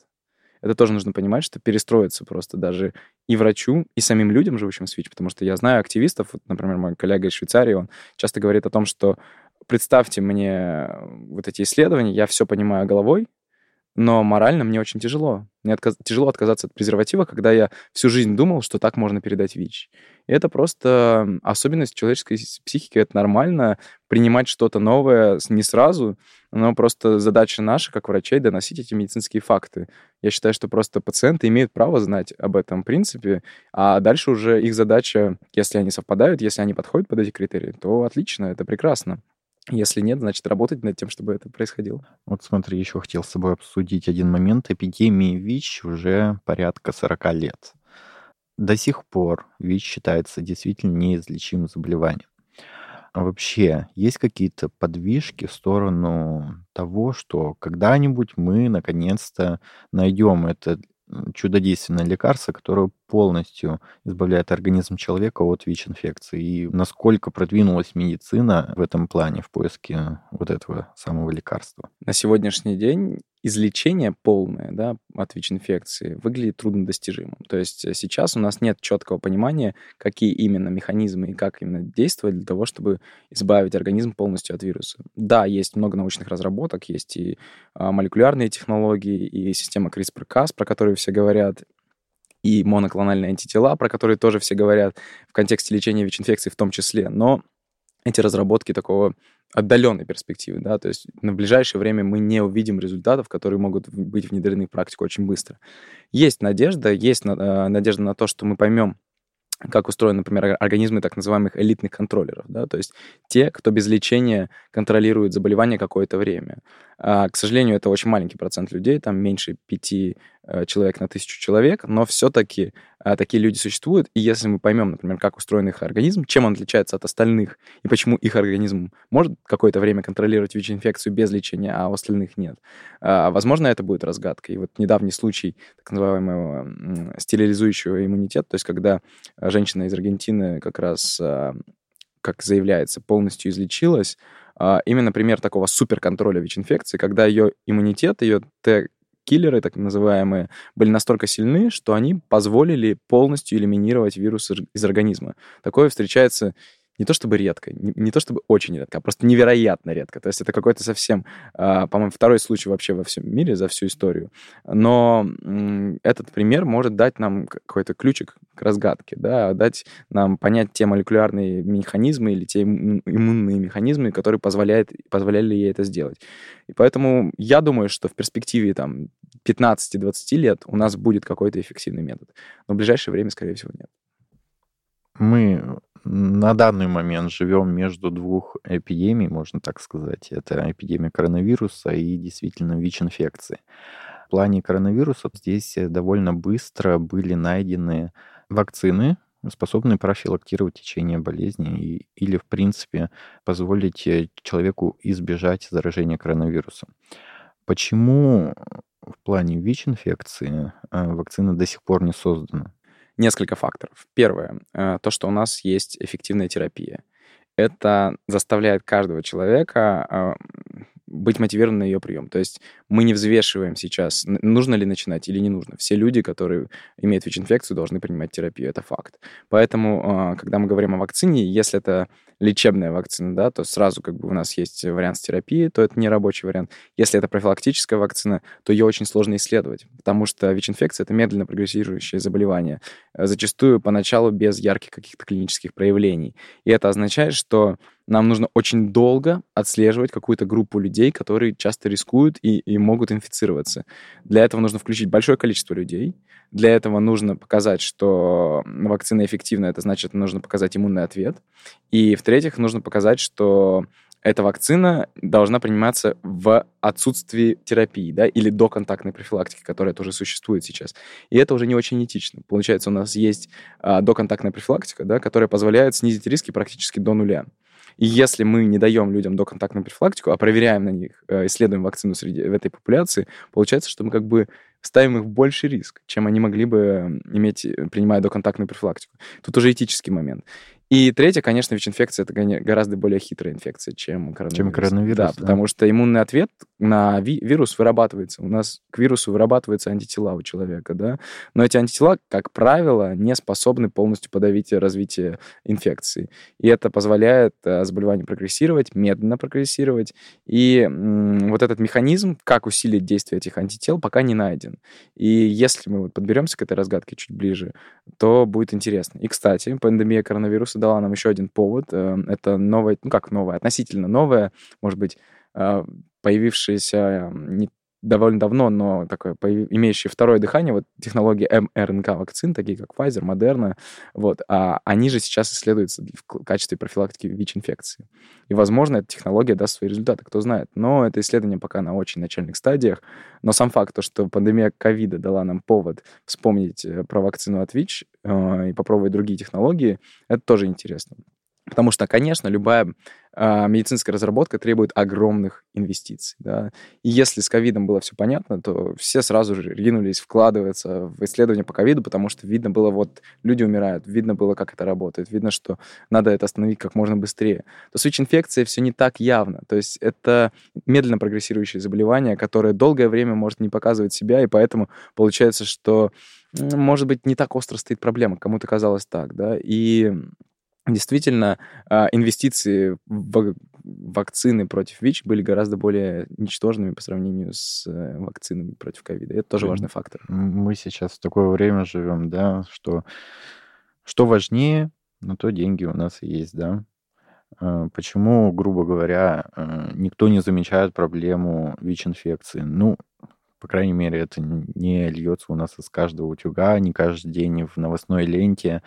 Это 0.61 0.73
тоже 0.73 0.93
нужно 0.93 1.11
понимать, 1.11 1.43
что 1.43 1.59
перестроиться 1.59 2.25
просто 2.25 2.57
даже 2.57 2.93
и 3.27 3.35
врачу, 3.35 3.85
и 3.95 4.01
самим 4.01 4.31
людям, 4.31 4.57
живущим 4.57 4.87
с 4.87 4.97
ВИЧ, 4.97 5.11
потому 5.11 5.29
что 5.29 5.45
я 5.45 5.55
знаю 5.55 5.79
активистов, 5.79 6.29
вот, 6.33 6.41
например, 6.47 6.77
мой 6.77 6.95
коллега 6.95 7.27
из 7.27 7.33
Швейцарии, 7.33 7.73
он 7.73 7.89
часто 8.15 8.39
говорит 8.39 8.65
о 8.65 8.71
том, 8.71 8.85
что 8.85 9.17
представьте 9.67 10.21
мне 10.21 10.89
вот 11.29 11.47
эти 11.47 11.61
исследования, 11.61 12.13
я 12.13 12.25
все 12.25 12.47
понимаю 12.47 12.87
головой, 12.87 13.27
но 13.97 14.23
морально 14.23 14.63
мне 14.63 14.79
очень 14.79 14.99
тяжело. 14.99 15.47
Мне 15.63 15.73
отказ... 15.73 15.97
тяжело 16.03 16.29
отказаться 16.29 16.67
от 16.67 16.73
презерватива, 16.73 17.25
когда 17.25 17.51
я 17.51 17.71
всю 17.93 18.09
жизнь 18.09 18.35
думал, 18.35 18.61
что 18.61 18.77
так 18.77 18.95
можно 18.95 19.21
передать 19.21 19.55
ВИЧ. 19.55 19.89
И 20.27 20.31
это 20.31 20.49
просто 20.49 21.39
особенность 21.41 21.95
человеческой 21.95 22.37
психики. 22.63 22.99
Это 22.99 23.15
нормально 23.15 23.79
принимать 24.07 24.47
что-то 24.47 24.77
новое 24.79 25.39
не 25.49 25.63
сразу, 25.63 26.15
но 26.51 26.75
просто 26.75 27.17
задача 27.17 27.63
наша, 27.63 27.91
как 27.91 28.07
врачей, 28.07 28.39
доносить 28.39 28.77
эти 28.77 28.93
медицинские 28.93 29.41
факты. 29.41 29.87
Я 30.21 30.29
считаю, 30.29 30.53
что 30.53 30.67
просто 30.67 31.01
пациенты 31.01 31.47
имеют 31.47 31.73
право 31.73 31.99
знать 31.99 32.33
об 32.37 32.55
этом 32.55 32.83
принципе, 32.83 33.41
а 33.73 33.99
дальше 33.99 34.29
уже 34.29 34.61
их 34.61 34.75
задача, 34.75 35.37
если 35.53 35.79
они 35.79 35.89
совпадают, 35.89 36.41
если 36.41 36.61
они 36.61 36.75
подходят 36.75 37.07
под 37.07 37.19
эти 37.19 37.31
критерии, 37.31 37.71
то 37.71 38.03
отлично, 38.03 38.45
это 38.45 38.63
прекрасно. 38.63 39.21
Если 39.69 39.99
нет, 39.99 40.19
значит, 40.19 40.47
работать 40.47 40.83
над 40.83 40.95
тем, 40.95 41.09
чтобы 41.09 41.33
это 41.33 41.49
происходило. 41.49 42.05
Вот 42.25 42.41
смотри, 42.41 42.79
еще 42.79 43.01
хотел 43.01 43.23
с 43.23 43.31
тобой 43.31 43.53
обсудить 43.53 44.07
один 44.07 44.31
момент. 44.31 44.71
Эпидемии 44.71 45.35
ВИЧ 45.35 45.83
уже 45.83 46.39
порядка 46.45 46.93
40 46.93 47.33
лет. 47.33 47.73
До 48.57 48.77
сих 48.77 49.05
пор 49.05 49.45
ВИЧ 49.59 49.83
считается 49.83 50.41
действительно 50.41 50.95
неизлечимым 50.95 51.67
заболеванием. 51.67 52.29
А 53.11 53.23
вообще, 53.23 53.87
есть 53.95 54.19
какие-то 54.19 54.69
подвижки 54.69 55.47
в 55.47 55.51
сторону 55.51 56.63
того, 56.73 57.13
что 57.13 57.55
когда-нибудь 57.55 58.37
мы 58.37 58.69
наконец-то 58.69 59.59
найдем 59.91 60.45
это 60.45 60.79
чудодейственное 61.33 62.05
лекарство, 62.05 62.51
которое 62.51 62.91
полностью 63.07 63.81
избавляет 64.05 64.51
организм 64.51 64.97
человека 64.97 65.41
от 65.43 65.65
ВИЧ-инфекции. 65.65 66.41
И 66.41 66.67
насколько 66.67 67.31
продвинулась 67.31 67.95
медицина 67.95 68.73
в 68.75 68.81
этом 68.81 69.07
плане, 69.07 69.41
в 69.41 69.49
поиске 69.49 70.19
вот 70.31 70.49
этого 70.49 70.93
самого 70.95 71.31
лекарства? 71.31 71.89
На 72.05 72.13
сегодняшний 72.13 72.75
день 72.75 73.19
излечение 73.43 74.13
полное 74.23 74.71
да, 74.71 74.97
от 75.15 75.35
ВИЧ-инфекции 75.35 76.19
выглядит 76.21 76.57
труднодостижимым. 76.57 77.37
То 77.47 77.57
есть 77.57 77.85
э, 77.85 77.93
сейчас 77.93 78.35
у 78.35 78.39
нас 78.39 78.61
нет 78.61 78.79
четкого 78.81 79.17
понимания, 79.19 79.75
какие 79.97 80.33
именно 80.33 80.69
механизмы 80.69 81.29
и 81.29 81.33
как 81.33 81.61
именно 81.61 81.81
действовать 81.81 82.37
для 82.37 82.45
того, 82.45 82.65
чтобы 82.65 82.99
избавить 83.29 83.75
организм 83.75 84.13
полностью 84.13 84.55
от 84.55 84.63
вируса. 84.63 84.99
Да, 85.15 85.45
есть 85.45 85.75
много 85.75 85.97
научных 85.97 86.27
разработок, 86.27 86.89
есть 86.89 87.15
и 87.15 87.37
а, 87.73 87.91
молекулярные 87.91 88.49
технологии, 88.49 89.25
и 89.27 89.53
система 89.53 89.89
CRISPR-Cas, 89.89 90.53
про 90.55 90.65
которую 90.65 90.95
все 90.95 91.11
говорят, 91.11 91.63
и 92.47 92.63
моноклональные 92.63 93.29
антитела, 93.29 93.75
про 93.75 93.89
которые 93.89 94.17
тоже 94.17 94.39
все 94.39 94.55
говорят 94.55 94.95
в 95.27 95.33
контексте 95.33 95.75
лечения 95.75 96.05
ВИЧ-инфекции 96.05 96.49
в 96.49 96.55
том 96.55 96.71
числе. 96.71 97.09
Но 97.09 97.41
эти 98.05 98.21
разработки 98.21 98.73
такого 98.73 99.15
отдаленной 99.53 100.05
перспективы, 100.05 100.59
да, 100.59 100.77
то 100.77 100.87
есть 100.87 101.07
на 101.21 101.33
ближайшее 101.33 101.79
время 101.79 102.03
мы 102.03 102.19
не 102.19 102.41
увидим 102.41 102.79
результатов, 102.79 103.27
которые 103.27 103.59
могут 103.59 103.89
быть 103.89 104.29
внедрены 104.29 104.67
в 104.67 104.69
практику 104.69 105.03
очень 105.03 105.25
быстро. 105.25 105.59
Есть 106.11 106.41
надежда, 106.41 106.91
есть 106.91 107.25
э, 107.25 107.67
надежда 107.67 108.01
на 108.01 108.15
то, 108.15 108.27
что 108.27 108.45
мы 108.45 108.55
поймем, 108.55 108.97
как 109.69 109.89
устроены, 109.89 110.19
например, 110.19 110.55
организмы 110.59 111.01
так 111.01 111.17
называемых 111.17 111.57
элитных 111.57 111.91
контроллеров, 111.91 112.45
да, 112.47 112.65
то 112.65 112.77
есть 112.77 112.93
те, 113.27 113.51
кто 113.51 113.71
без 113.71 113.87
лечения 113.87 114.49
контролирует 114.71 115.33
заболевание 115.33 115.79
какое-то 115.79 116.17
время. 116.17 116.59
А, 116.99 117.29
к 117.29 117.35
сожалению, 117.35 117.75
это 117.75 117.89
очень 117.89 118.09
маленький 118.09 118.37
процент 118.37 118.71
людей, 118.71 118.99
там 118.99 119.17
меньше 119.17 119.57
пяти 119.67 120.17
э, 120.47 120.65
человек 120.65 120.99
на 120.99 121.07
тысячу 121.07 121.39
человек, 121.39 121.83
но 121.83 122.05
все-таки 122.05 122.73
а, 122.99 123.15
такие 123.15 123.41
люди 123.41 123.57
существуют, 123.57 124.09
и 124.15 124.19
если 124.19 124.47
мы 124.47 124.59
поймем, 124.59 124.91
например, 124.91 125.19
как 125.19 125.37
устроен 125.37 125.69
их 125.69 125.83
организм, 125.83 126.25
чем 126.25 126.45
он 126.45 126.53
отличается 126.53 126.95
от 126.95 127.05
остальных, 127.05 127.59
и 127.83 127.87
почему 127.87 128.15
их 128.15 128.35
организм 128.35 128.91
может 129.11 129.33
какое-то 129.43 129.79
время 129.79 130.01
контролировать 130.01 130.55
ВИЧ-инфекцию 130.55 131.13
без 131.13 131.29
лечения, 131.31 131.71
а 131.71 131.87
у 131.87 131.93
остальных 131.93 132.35
нет, 132.35 132.57
а, 132.99 133.29
возможно, 133.29 133.67
это 133.67 133.83
будет 133.83 134.03
разгадкой. 134.03 134.55
И 134.55 134.57
вот 134.57 134.71
недавний 134.79 135.11
случай 135.11 135.55
так 135.77 135.91
называемого 135.91 137.13
стерилизующего 137.19 138.03
иммунитета, 138.03 138.49
то 138.49 138.55
есть 138.55 138.65
когда 138.65 139.01
женщина 139.39 139.83
из 139.83 139.93
Аргентины 139.93 140.59
как 140.59 140.79
раз 140.79 141.21
как 142.21 142.43
заявляется, 142.43 142.99
полностью 142.99 143.51
излечилась, 143.51 144.17
именно 144.85 145.11
пример 145.11 145.39
такого 145.41 145.65
суперконтроля 145.65 146.39
ВИЧ-инфекции, 146.41 146.97
когда 146.97 147.25
ее 147.25 147.51
иммунитет, 147.65 148.21
ее 148.21 148.41
Т-киллеры, 148.61 149.61
так 149.61 149.75
называемые, 149.75 150.49
были 150.75 150.89
настолько 150.89 151.27
сильны, 151.27 151.69
что 151.69 151.93
они 151.93 152.21
позволили 152.27 152.97
полностью 153.07 153.59
элиминировать 153.59 154.17
вирус 154.17 154.51
из 154.73 154.85
организма. 154.85 155.35
Такое 155.61 155.89
встречается 155.89 156.55
не 156.97 157.05
то 157.05 157.13
чтобы 157.13 157.37
редко, 157.37 157.71
не, 157.73 157.93
не 157.95 158.11
то 158.11 158.19
чтобы 158.19 158.41
очень 158.47 158.75
редко, 158.77 158.97
а 158.97 159.01
просто 159.01 159.25
невероятно 159.25 159.91
редко. 159.91 160.19
То 160.19 160.27
есть 160.27 160.41
это 160.41 160.51
какой-то 160.51 160.83
совсем, 160.83 161.25
э, 161.53 161.87
по-моему, 161.87 162.11
второй 162.11 162.39
случай 162.39 162.69
вообще 162.69 162.93
во 162.93 163.03
всем 163.03 163.29
мире 163.29 163.55
за 163.55 163.67
всю 163.67 163.87
историю. 163.87 164.31
Но 164.65 165.27
этот 166.03 166.31
пример 166.31 166.65
может 166.65 166.95
дать 166.95 167.19
нам 167.19 167.47
какой-то 167.47 167.93
ключик 167.93 168.37
к 168.55 168.61
разгадке, 168.61 169.15
да, 169.17 169.53
дать 169.53 169.85
нам 170.09 170.37
понять 170.37 170.73
те 170.73 170.85
молекулярные 170.85 171.63
механизмы 171.63 172.33
или 172.33 172.45
те 172.45 172.63
иммунные 172.63 173.59
механизмы, 173.59 174.11
которые 174.11 174.39
позволяют, 174.39 174.91
позволяли 175.09 175.53
ей 175.53 175.71
это 175.71 175.83
сделать. 175.83 176.17
И 176.67 176.73
поэтому 176.73 177.31
я 177.37 177.61
думаю, 177.61 177.89
что 177.89 178.07
в 178.07 178.13
перспективе 178.13 178.73
там 178.73 179.09
15-20 179.45 180.35
лет 180.37 180.63
у 180.65 180.75
нас 180.75 180.95
будет 180.95 181.25
какой-то 181.25 181.59
эффективный 181.59 182.03
метод. 182.03 182.29
Но 182.67 182.73
в 182.73 182.77
ближайшее 182.77 183.11
время, 183.11 183.29
скорее 183.29 183.53
всего, 183.53 183.71
нет. 183.77 183.89
Мы 185.19 185.79
на 186.09 186.53
данный 186.53 186.87
момент 186.87 187.31
живем 187.31 187.69
между 187.69 188.09
двух 188.11 188.55
эпидемий, 188.63 189.27
можно 189.27 189.59
так 189.59 189.81
сказать. 189.81 190.31
Это 190.31 190.71
эпидемия 190.71 191.11
коронавируса 191.11 191.89
и 191.89 192.17
действительно 192.17 192.79
ВИЧ-инфекции. 192.79 193.59
В 194.25 194.29
плане 194.29 194.61
коронавируса 194.61 195.29
здесь 195.33 195.77
довольно 195.77 196.33
быстро 196.33 196.97
были 196.97 197.33
найдены 197.33 198.11
вакцины, 198.49 199.17
способные 199.49 199.97
профилактировать 199.97 200.75
течение 200.75 201.19
болезни 201.19 201.77
и, 201.77 202.07
или, 202.15 202.37
в 202.37 202.45
принципе, 202.45 203.09
позволить 203.43 204.07
э, 204.07 204.29
человеку 204.41 204.97
избежать 205.01 205.67
заражения 205.69 206.17
коронавирусом. 206.17 206.89
Почему 207.65 208.53
в 209.01 209.17
плане 209.23 209.59
ВИЧ-инфекции 209.59 210.71
э, 210.91 211.13
вакцина 211.13 211.55
до 211.55 211.65
сих 211.65 211.83
пор 211.83 212.03
не 212.03 212.13
создана? 212.13 212.73
Несколько 213.17 213.55
факторов. 213.55 214.07
Первое, 214.13 214.59
э, 214.73 214.99
то, 215.01 215.09
что 215.11 215.27
у 215.27 215.31
нас 215.31 215.61
есть 215.61 215.97
эффективная 215.99 216.47
терапия. 216.47 217.03
Это 217.57 218.15
заставляет 218.27 218.83
каждого 218.83 219.23
человека 219.23 220.05
а, 220.09 220.35
быть 221.17 221.39
мотивированным 221.39 221.79
на 221.79 221.83
ее 221.83 221.99
прием. 221.99 222.29
То 222.29 222.39
есть 222.39 222.61
мы 222.89 223.03
не 223.03 223.13
взвешиваем 223.13 223.75
сейчас, 223.75 224.23
нужно 224.25 224.75
ли 224.75 224.85
начинать 224.85 225.27
или 225.27 225.39
не 225.39 225.49
нужно. 225.49 225.75
Все 225.77 225.95
люди, 225.95 226.21
которые 226.21 226.67
имеют 227.01 227.25
ВИЧ-инфекцию, 227.25 227.75
должны 227.75 227.99
принимать 227.99 228.31
терапию. 228.31 228.69
Это 228.69 228.81
факт. 228.81 229.19
Поэтому, 229.49 230.01
а, 230.03 230.35
когда 230.35 230.59
мы 230.59 230.67
говорим 230.67 230.95
о 230.95 230.97
вакцине, 230.97 231.45
если 231.45 231.79
это 231.79 232.07
лечебная 232.39 232.91
вакцина, 232.91 233.35
да, 233.35 233.51
то 233.51 233.63
сразу 233.63 234.01
как 234.01 234.15
бы 234.15 234.29
у 234.29 234.33
нас 234.33 234.57
есть 234.57 234.83
вариант 234.83 235.17
с 235.17 235.21
терапией, 235.21 235.69
то 235.69 235.81
это 235.81 235.99
не 235.99 236.07
рабочий 236.07 236.45
вариант. 236.45 236.71
Если 236.95 237.17
это 237.17 237.27
профилактическая 237.27 237.97
вакцина, 237.97 238.41
то 238.63 238.71
ее 238.71 238.85
очень 238.85 239.05
сложно 239.05 239.35
исследовать, 239.35 239.87
потому 239.97 240.25
что 240.25 240.51
ВИЧ-инфекция— 240.51 241.03
это 241.05 241.13
медленно 241.13 241.45
прогрессирующее 241.45 242.19
заболевание, 242.19 242.79
э, 243.15 243.25
зачастую 243.25 243.81
поначалу 243.81 244.31
без 244.31 244.59
ярких 244.59 244.91
каких-то 244.91 245.25
клинических 245.25 245.73
проявлений. 245.73 246.35
И 246.63 246.71
это 246.71 246.89
означает, 246.89 247.33
что 247.33 247.77
нам 248.07 248.29
нужно 248.29 248.47
очень 248.53 248.93
долго 248.93 249.41
отслеживать 249.53 250.11
какую-то 250.11 250.45
группу 250.45 250.79
людей, 250.79 251.11
которые 251.11 251.53
часто 251.55 251.89
рискуют 251.89 252.37
и, 252.41 252.59
и 252.59 252.77
могут 252.77 253.11
инфицироваться. 253.11 253.85
Для 254.23 254.45
этого 254.45 254.61
нужно 254.61 254.79
включить 254.79 255.09
большое 255.09 255.37
количество 255.37 255.73
людей, 255.73 256.15
для 256.51 256.69
этого 256.69 256.99
нужно 256.99 257.35
показать, 257.35 257.81
что 257.81 258.63
вакцина 258.65 259.25
эффективна, 259.25 259.65
это 259.65 259.81
значит, 259.81 260.13
нужно 260.13 260.39
показать 260.39 260.77
иммунный 260.77 261.03
ответ. 261.03 261.37
И, 261.91 262.15
в-третьих, 262.15 262.57
нужно 262.57 262.79
показать, 262.79 263.19
что 263.19 263.85
эта 264.23 264.43
вакцина 264.43 265.07
должна 265.15 265.59
приниматься 265.59 266.17
в 266.23 266.65
отсутствии 266.81 267.57
терапии, 267.63 268.11
да, 268.11 268.27
или 268.27 268.49
до 268.49 268.67
контактной 268.69 269.13
профилактики, 269.13 269.61
которая 269.63 269.93
тоже 269.93 270.11
существует 270.11 270.63
сейчас. 270.63 270.95
И 271.29 271.37
это 271.37 271.53
уже 271.53 271.67
не 271.67 271.75
очень 271.75 272.03
этично. 272.03 272.41
Получается, 272.47 272.89
у 272.89 272.93
нас 272.93 273.15
есть 273.15 273.49
а, 273.79 274.01
доконтактная 274.01 274.51
профилактика, 274.51 275.05
да, 275.05 275.19
которая 275.19 275.47
позволяет 275.47 275.95
снизить 275.95 276.25
риски 276.27 276.51
практически 276.51 276.99
до 276.99 277.13
нуля. 277.13 277.45
И 277.97 278.05
если 278.05 278.43
мы 278.43 278.65
не 278.65 278.77
даем 278.77 279.11
людям 279.11 279.35
доконтактную 279.35 279.83
профилактику, 279.83 280.31
а 280.31 280.37
проверяем 280.37 280.85
на 280.85 280.89
них, 280.89 281.23
э, 281.27 281.47
исследуем 281.47 281.83
вакцину 281.83 282.15
среди, 282.15 282.43
в 282.43 282.53
этой 282.53 282.69
популяции, 282.69 283.27
получается, 283.51 283.89
что 283.89 284.03
мы 284.03 284.11
как 284.11 284.25
бы 284.25 284.47
ставим 284.81 285.17
их 285.17 285.23
в 285.23 285.27
больший 285.27 285.69
риск, 285.69 286.01
чем 286.05 286.27
они 286.27 286.39
могли 286.39 286.65
бы 286.65 287.19
иметь, 287.31 287.67
принимая 287.91 288.21
доконтактную 288.21 288.67
профилактику. 288.67 289.17
Тут 289.41 289.57
уже 289.57 289.71
этический 289.71 290.11
момент. 290.11 290.45
И 290.89 291.11
третье, 291.11 291.41
конечно, 291.41 291.75
ВИЧ-инфекция— 291.75 292.23
это 292.29 292.33
гораздо 292.33 292.95
более 292.95 293.19
хитрая 293.19 293.53
инфекция, 293.53 293.93
чем 293.93 294.33
коронавирус. 294.33 294.57
Чем 294.57 294.71
коронавирус, 294.71 295.17
да, 295.17 295.27
да. 295.27 295.33
потому 295.41 295.67
что 295.67 295.89
иммунный 295.89 296.21
ответ 296.21 296.49
на 296.79 297.19
ви- 297.19 297.39
вирус 297.41 297.77
вырабатывается. 297.77 298.41
У 298.41 298.47
нас 298.47 298.81
к 298.89 298.99
вирусу 298.99 299.33
вырабатываются 299.33 299.89
антитела 299.91 300.33
у 300.33 300.41
человека, 300.41 300.93
да, 300.93 301.19
но 301.53 301.65
эти 301.65 301.75
антитела, 301.75 302.17
как 302.29 302.51
правило, 302.51 303.15
не 303.15 303.35
способны 303.35 303.89
полностью 303.89 304.31
подавить 304.31 304.71
развитие 304.71 305.39
инфекции. 305.65 306.29
И 306.59 306.69
это 306.69 306.89
позволяет 306.89 307.55
э, 307.65 307.83
заболеванию 307.83 308.25
прогрессировать, 308.25 308.95
медленно 308.95 309.37
прогрессировать. 309.37 310.13
И 310.45 310.79
м, 310.79 311.49
вот 311.49 311.63
этот 311.63 311.79
механизм, 311.79 312.37
как 312.45 312.65
усилить 312.65 313.03
действие 313.03 313.37
этих 313.37 313.57
антител, 313.57 313.99
пока 313.99 314.21
не 314.21 314.33
найден. 314.33 314.77
И 315.15 315.27
если 315.27 315.89
мы 315.89 315.99
вот 315.99 316.13
подберемся 316.13 316.55
к 316.55 316.61
этой 316.61 316.73
разгадке 316.73 317.15
чуть 317.17 317.35
ближе, 317.35 317.73
то 318.17 318.45
будет 318.45 318.73
интересно. 318.73 319.19
И, 319.19 319.27
кстати, 319.27 319.77
пандемия 319.81 320.23
коронавируса 320.23 320.76
дала 320.77 321.01
нам 321.01 321.11
еще 321.11 321.29
один 321.29 321.49
повод. 321.49 321.85
Э, 321.91 322.17
Это 322.27 322.57
новая, 322.57 322.97
ну 323.03 323.09
как 323.09 323.31
новая, 323.31 323.57
относительно 323.57 324.07
новая, 324.07 324.51
может 324.81 324.99
быть, 324.99 325.17
э, 325.55 325.83
появившаяся 326.21 327.31
не 327.33 327.69
довольно 328.01 328.39
давно, 328.39 328.69
но 328.69 329.05
такое, 329.07 329.35
имеющее 329.41 330.11
второе 330.11 330.39
дыхание, 330.39 330.73
вот 330.73 330.83
технологии 331.01 331.47
МРНК 331.49 332.09
вакцин, 332.09 332.53
такие 332.53 332.77
как 332.77 332.89
Pfizer, 332.97 333.21
Moderna, 333.21 333.75
вот, 334.13 334.41
а 334.47 334.79
они 334.85 335.09
же 335.09 335.19
сейчас 335.19 335.51
исследуются 335.51 336.03
в 336.27 336.43
качестве 336.43 336.77
профилактики 336.77 337.27
ВИЧ-инфекции. 337.27 338.07
И, 338.49 338.53
возможно, 338.53 338.97
эта 338.97 339.07
технология 339.07 339.55
даст 339.55 339.77
свои 339.77 339.89
результаты, 339.89 340.23
кто 340.23 340.41
знает. 340.41 340.69
Но 340.75 341.05
это 341.05 341.19
исследование 341.19 341.59
пока 341.59 341.81
на 341.81 341.95
очень 341.95 342.21
начальных 342.21 342.55
стадиях. 342.55 343.01
Но 343.41 343.51
сам 343.51 343.69
факт, 343.69 343.95
то, 343.95 344.01
что 344.01 344.27
пандемия 344.27 344.71
ковида 344.77 345.17
дала 345.17 345.43
нам 345.43 345.61
повод 345.61 346.03
вспомнить 346.25 346.85
э, 346.85 347.03
про 347.03 347.21
вакцину 347.21 347.61
от 347.61 347.73
ВИЧ 347.73 348.05
э, 348.23 348.69
и 348.69 348.73
попробовать 348.73 349.11
другие 349.11 349.37
технологии, 349.37 349.99
это 350.27 350.41
тоже 350.41 350.65
интересно. 350.67 351.17
Потому 351.69 351.91
что, 351.91 352.07
конечно, 352.07 352.47
любая 352.47 352.93
а, 353.39 353.67
медицинская 353.67 354.13
разработка 354.13 354.57
требует 354.57 354.91
огромных 354.95 355.63
инвестиций. 355.75 356.35
Да? 356.39 356.71
И 357.03 357.09
если 357.09 357.41
с 357.41 357.49
ковидом 357.49 357.85
было 357.85 357.99
все 357.99 358.15
понятно, 358.15 358.59
то 358.59 358.95
все 358.97 359.21
сразу 359.21 359.53
же 359.53 359.61
ринулись 359.75 360.19
вкладываться 360.19 361.05
в 361.05 361.23
исследования 361.23 361.63
по 361.63 361.71
ковиду, 361.71 362.01
потому 362.01 362.29
что 362.29 362.47
видно 362.47 362.71
было, 362.71 362.89
вот 362.89 363.21
люди 363.43 363.63
умирают, 363.63 364.07
видно 364.07 364.33
было, 364.33 364.55
как 364.55 364.73
это 364.73 364.85
работает, 364.85 365.29
видно, 365.29 365.51
что 365.51 365.77
надо 366.09 366.31
это 366.31 366.45
остановить 366.45 366.79
как 366.79 366.95
можно 366.95 367.15
быстрее. 367.15 367.63
То 367.91 367.99
с 367.99 368.05
ВИЧ-инфекцией 368.05 368.65
все 368.65 368.81
не 368.81 368.91
так 368.91 369.19
явно. 369.19 369.61
То 369.67 369.75
есть 369.75 369.97
это 369.97 370.51
медленно 370.87 371.19
прогрессирующее 371.19 371.79
заболевание, 371.79 372.37
которое 372.37 372.73
долгое 372.73 373.07
время 373.07 373.35
может 373.35 373.59
не 373.59 373.69
показывать 373.69 374.13
себя, 374.13 374.41
и 374.41 374.47
поэтому 374.47 374.89
получается, 375.13 375.63
что, 375.63 376.11
может 376.53 377.05
быть, 377.05 377.27
не 377.27 377.35
так 377.35 377.55
остро 377.55 377.77
стоит 377.77 377.99
проблема, 377.99 378.37
кому-то 378.37 378.65
казалось 378.65 379.05
так, 379.05 379.35
да, 379.35 379.55
и 379.61 380.11
действительно 380.87 381.57
а, 381.89 382.07
инвестиции 382.11 382.97
в 383.05 383.31
вак- 383.31 383.55
вакцины 383.83 384.67
против 384.67 385.01
ВИЧ 385.01 385.23
были 385.25 385.41
гораздо 385.41 385.77
более 385.77 386.27
ничтожными 386.37 386.91
по 386.93 387.01
сравнению 387.01 387.53
с 387.53 387.87
э, 387.87 388.17
вакцинами 388.17 388.71
против 388.71 389.03
ковида. 389.03 389.33
Это 389.33 389.49
тоже 389.49 389.67
важный 389.67 389.87
фактор. 389.87 390.21
Мы 390.27 390.75
сейчас 390.75 391.13
в 391.13 391.19
такое 391.19 391.47
время 391.49 391.85
живем, 391.85 392.29
да, 392.29 392.63
что 392.69 393.03
что 394.03 394.25
важнее, 394.25 394.91
на 395.19 395.35
то 395.35 395.51
деньги 395.51 395.83
у 395.83 395.93
нас 395.93 396.19
и 396.21 396.27
есть, 396.27 396.55
да. 396.55 396.83
Э, 397.59 397.89
Почему, 397.93 398.51
грубо 398.51 398.85
говоря, 398.85 399.49
э, 399.55 399.91
никто 399.95 400.27
не 400.27 400.41
замечает 400.41 400.93
проблему 400.93 401.75
ВИЧ-инфекции? 401.81 402.61
Ну, 402.61 402.97
по 403.59 403.67
крайней 403.67 403.93
мере, 403.93 404.19
это 404.19 404.41
не 404.41 405.09
льется 405.09 405.45
у 405.49 405.55
нас 405.55 405.75
из 405.79 405.89
каждого 405.89 406.27
утюга, 406.27 406.77
не 406.79 406.93
каждый 406.93 407.31
день 407.31 407.65
в 407.65 407.77
новостной 407.77 408.25
ленте, 408.25 408.81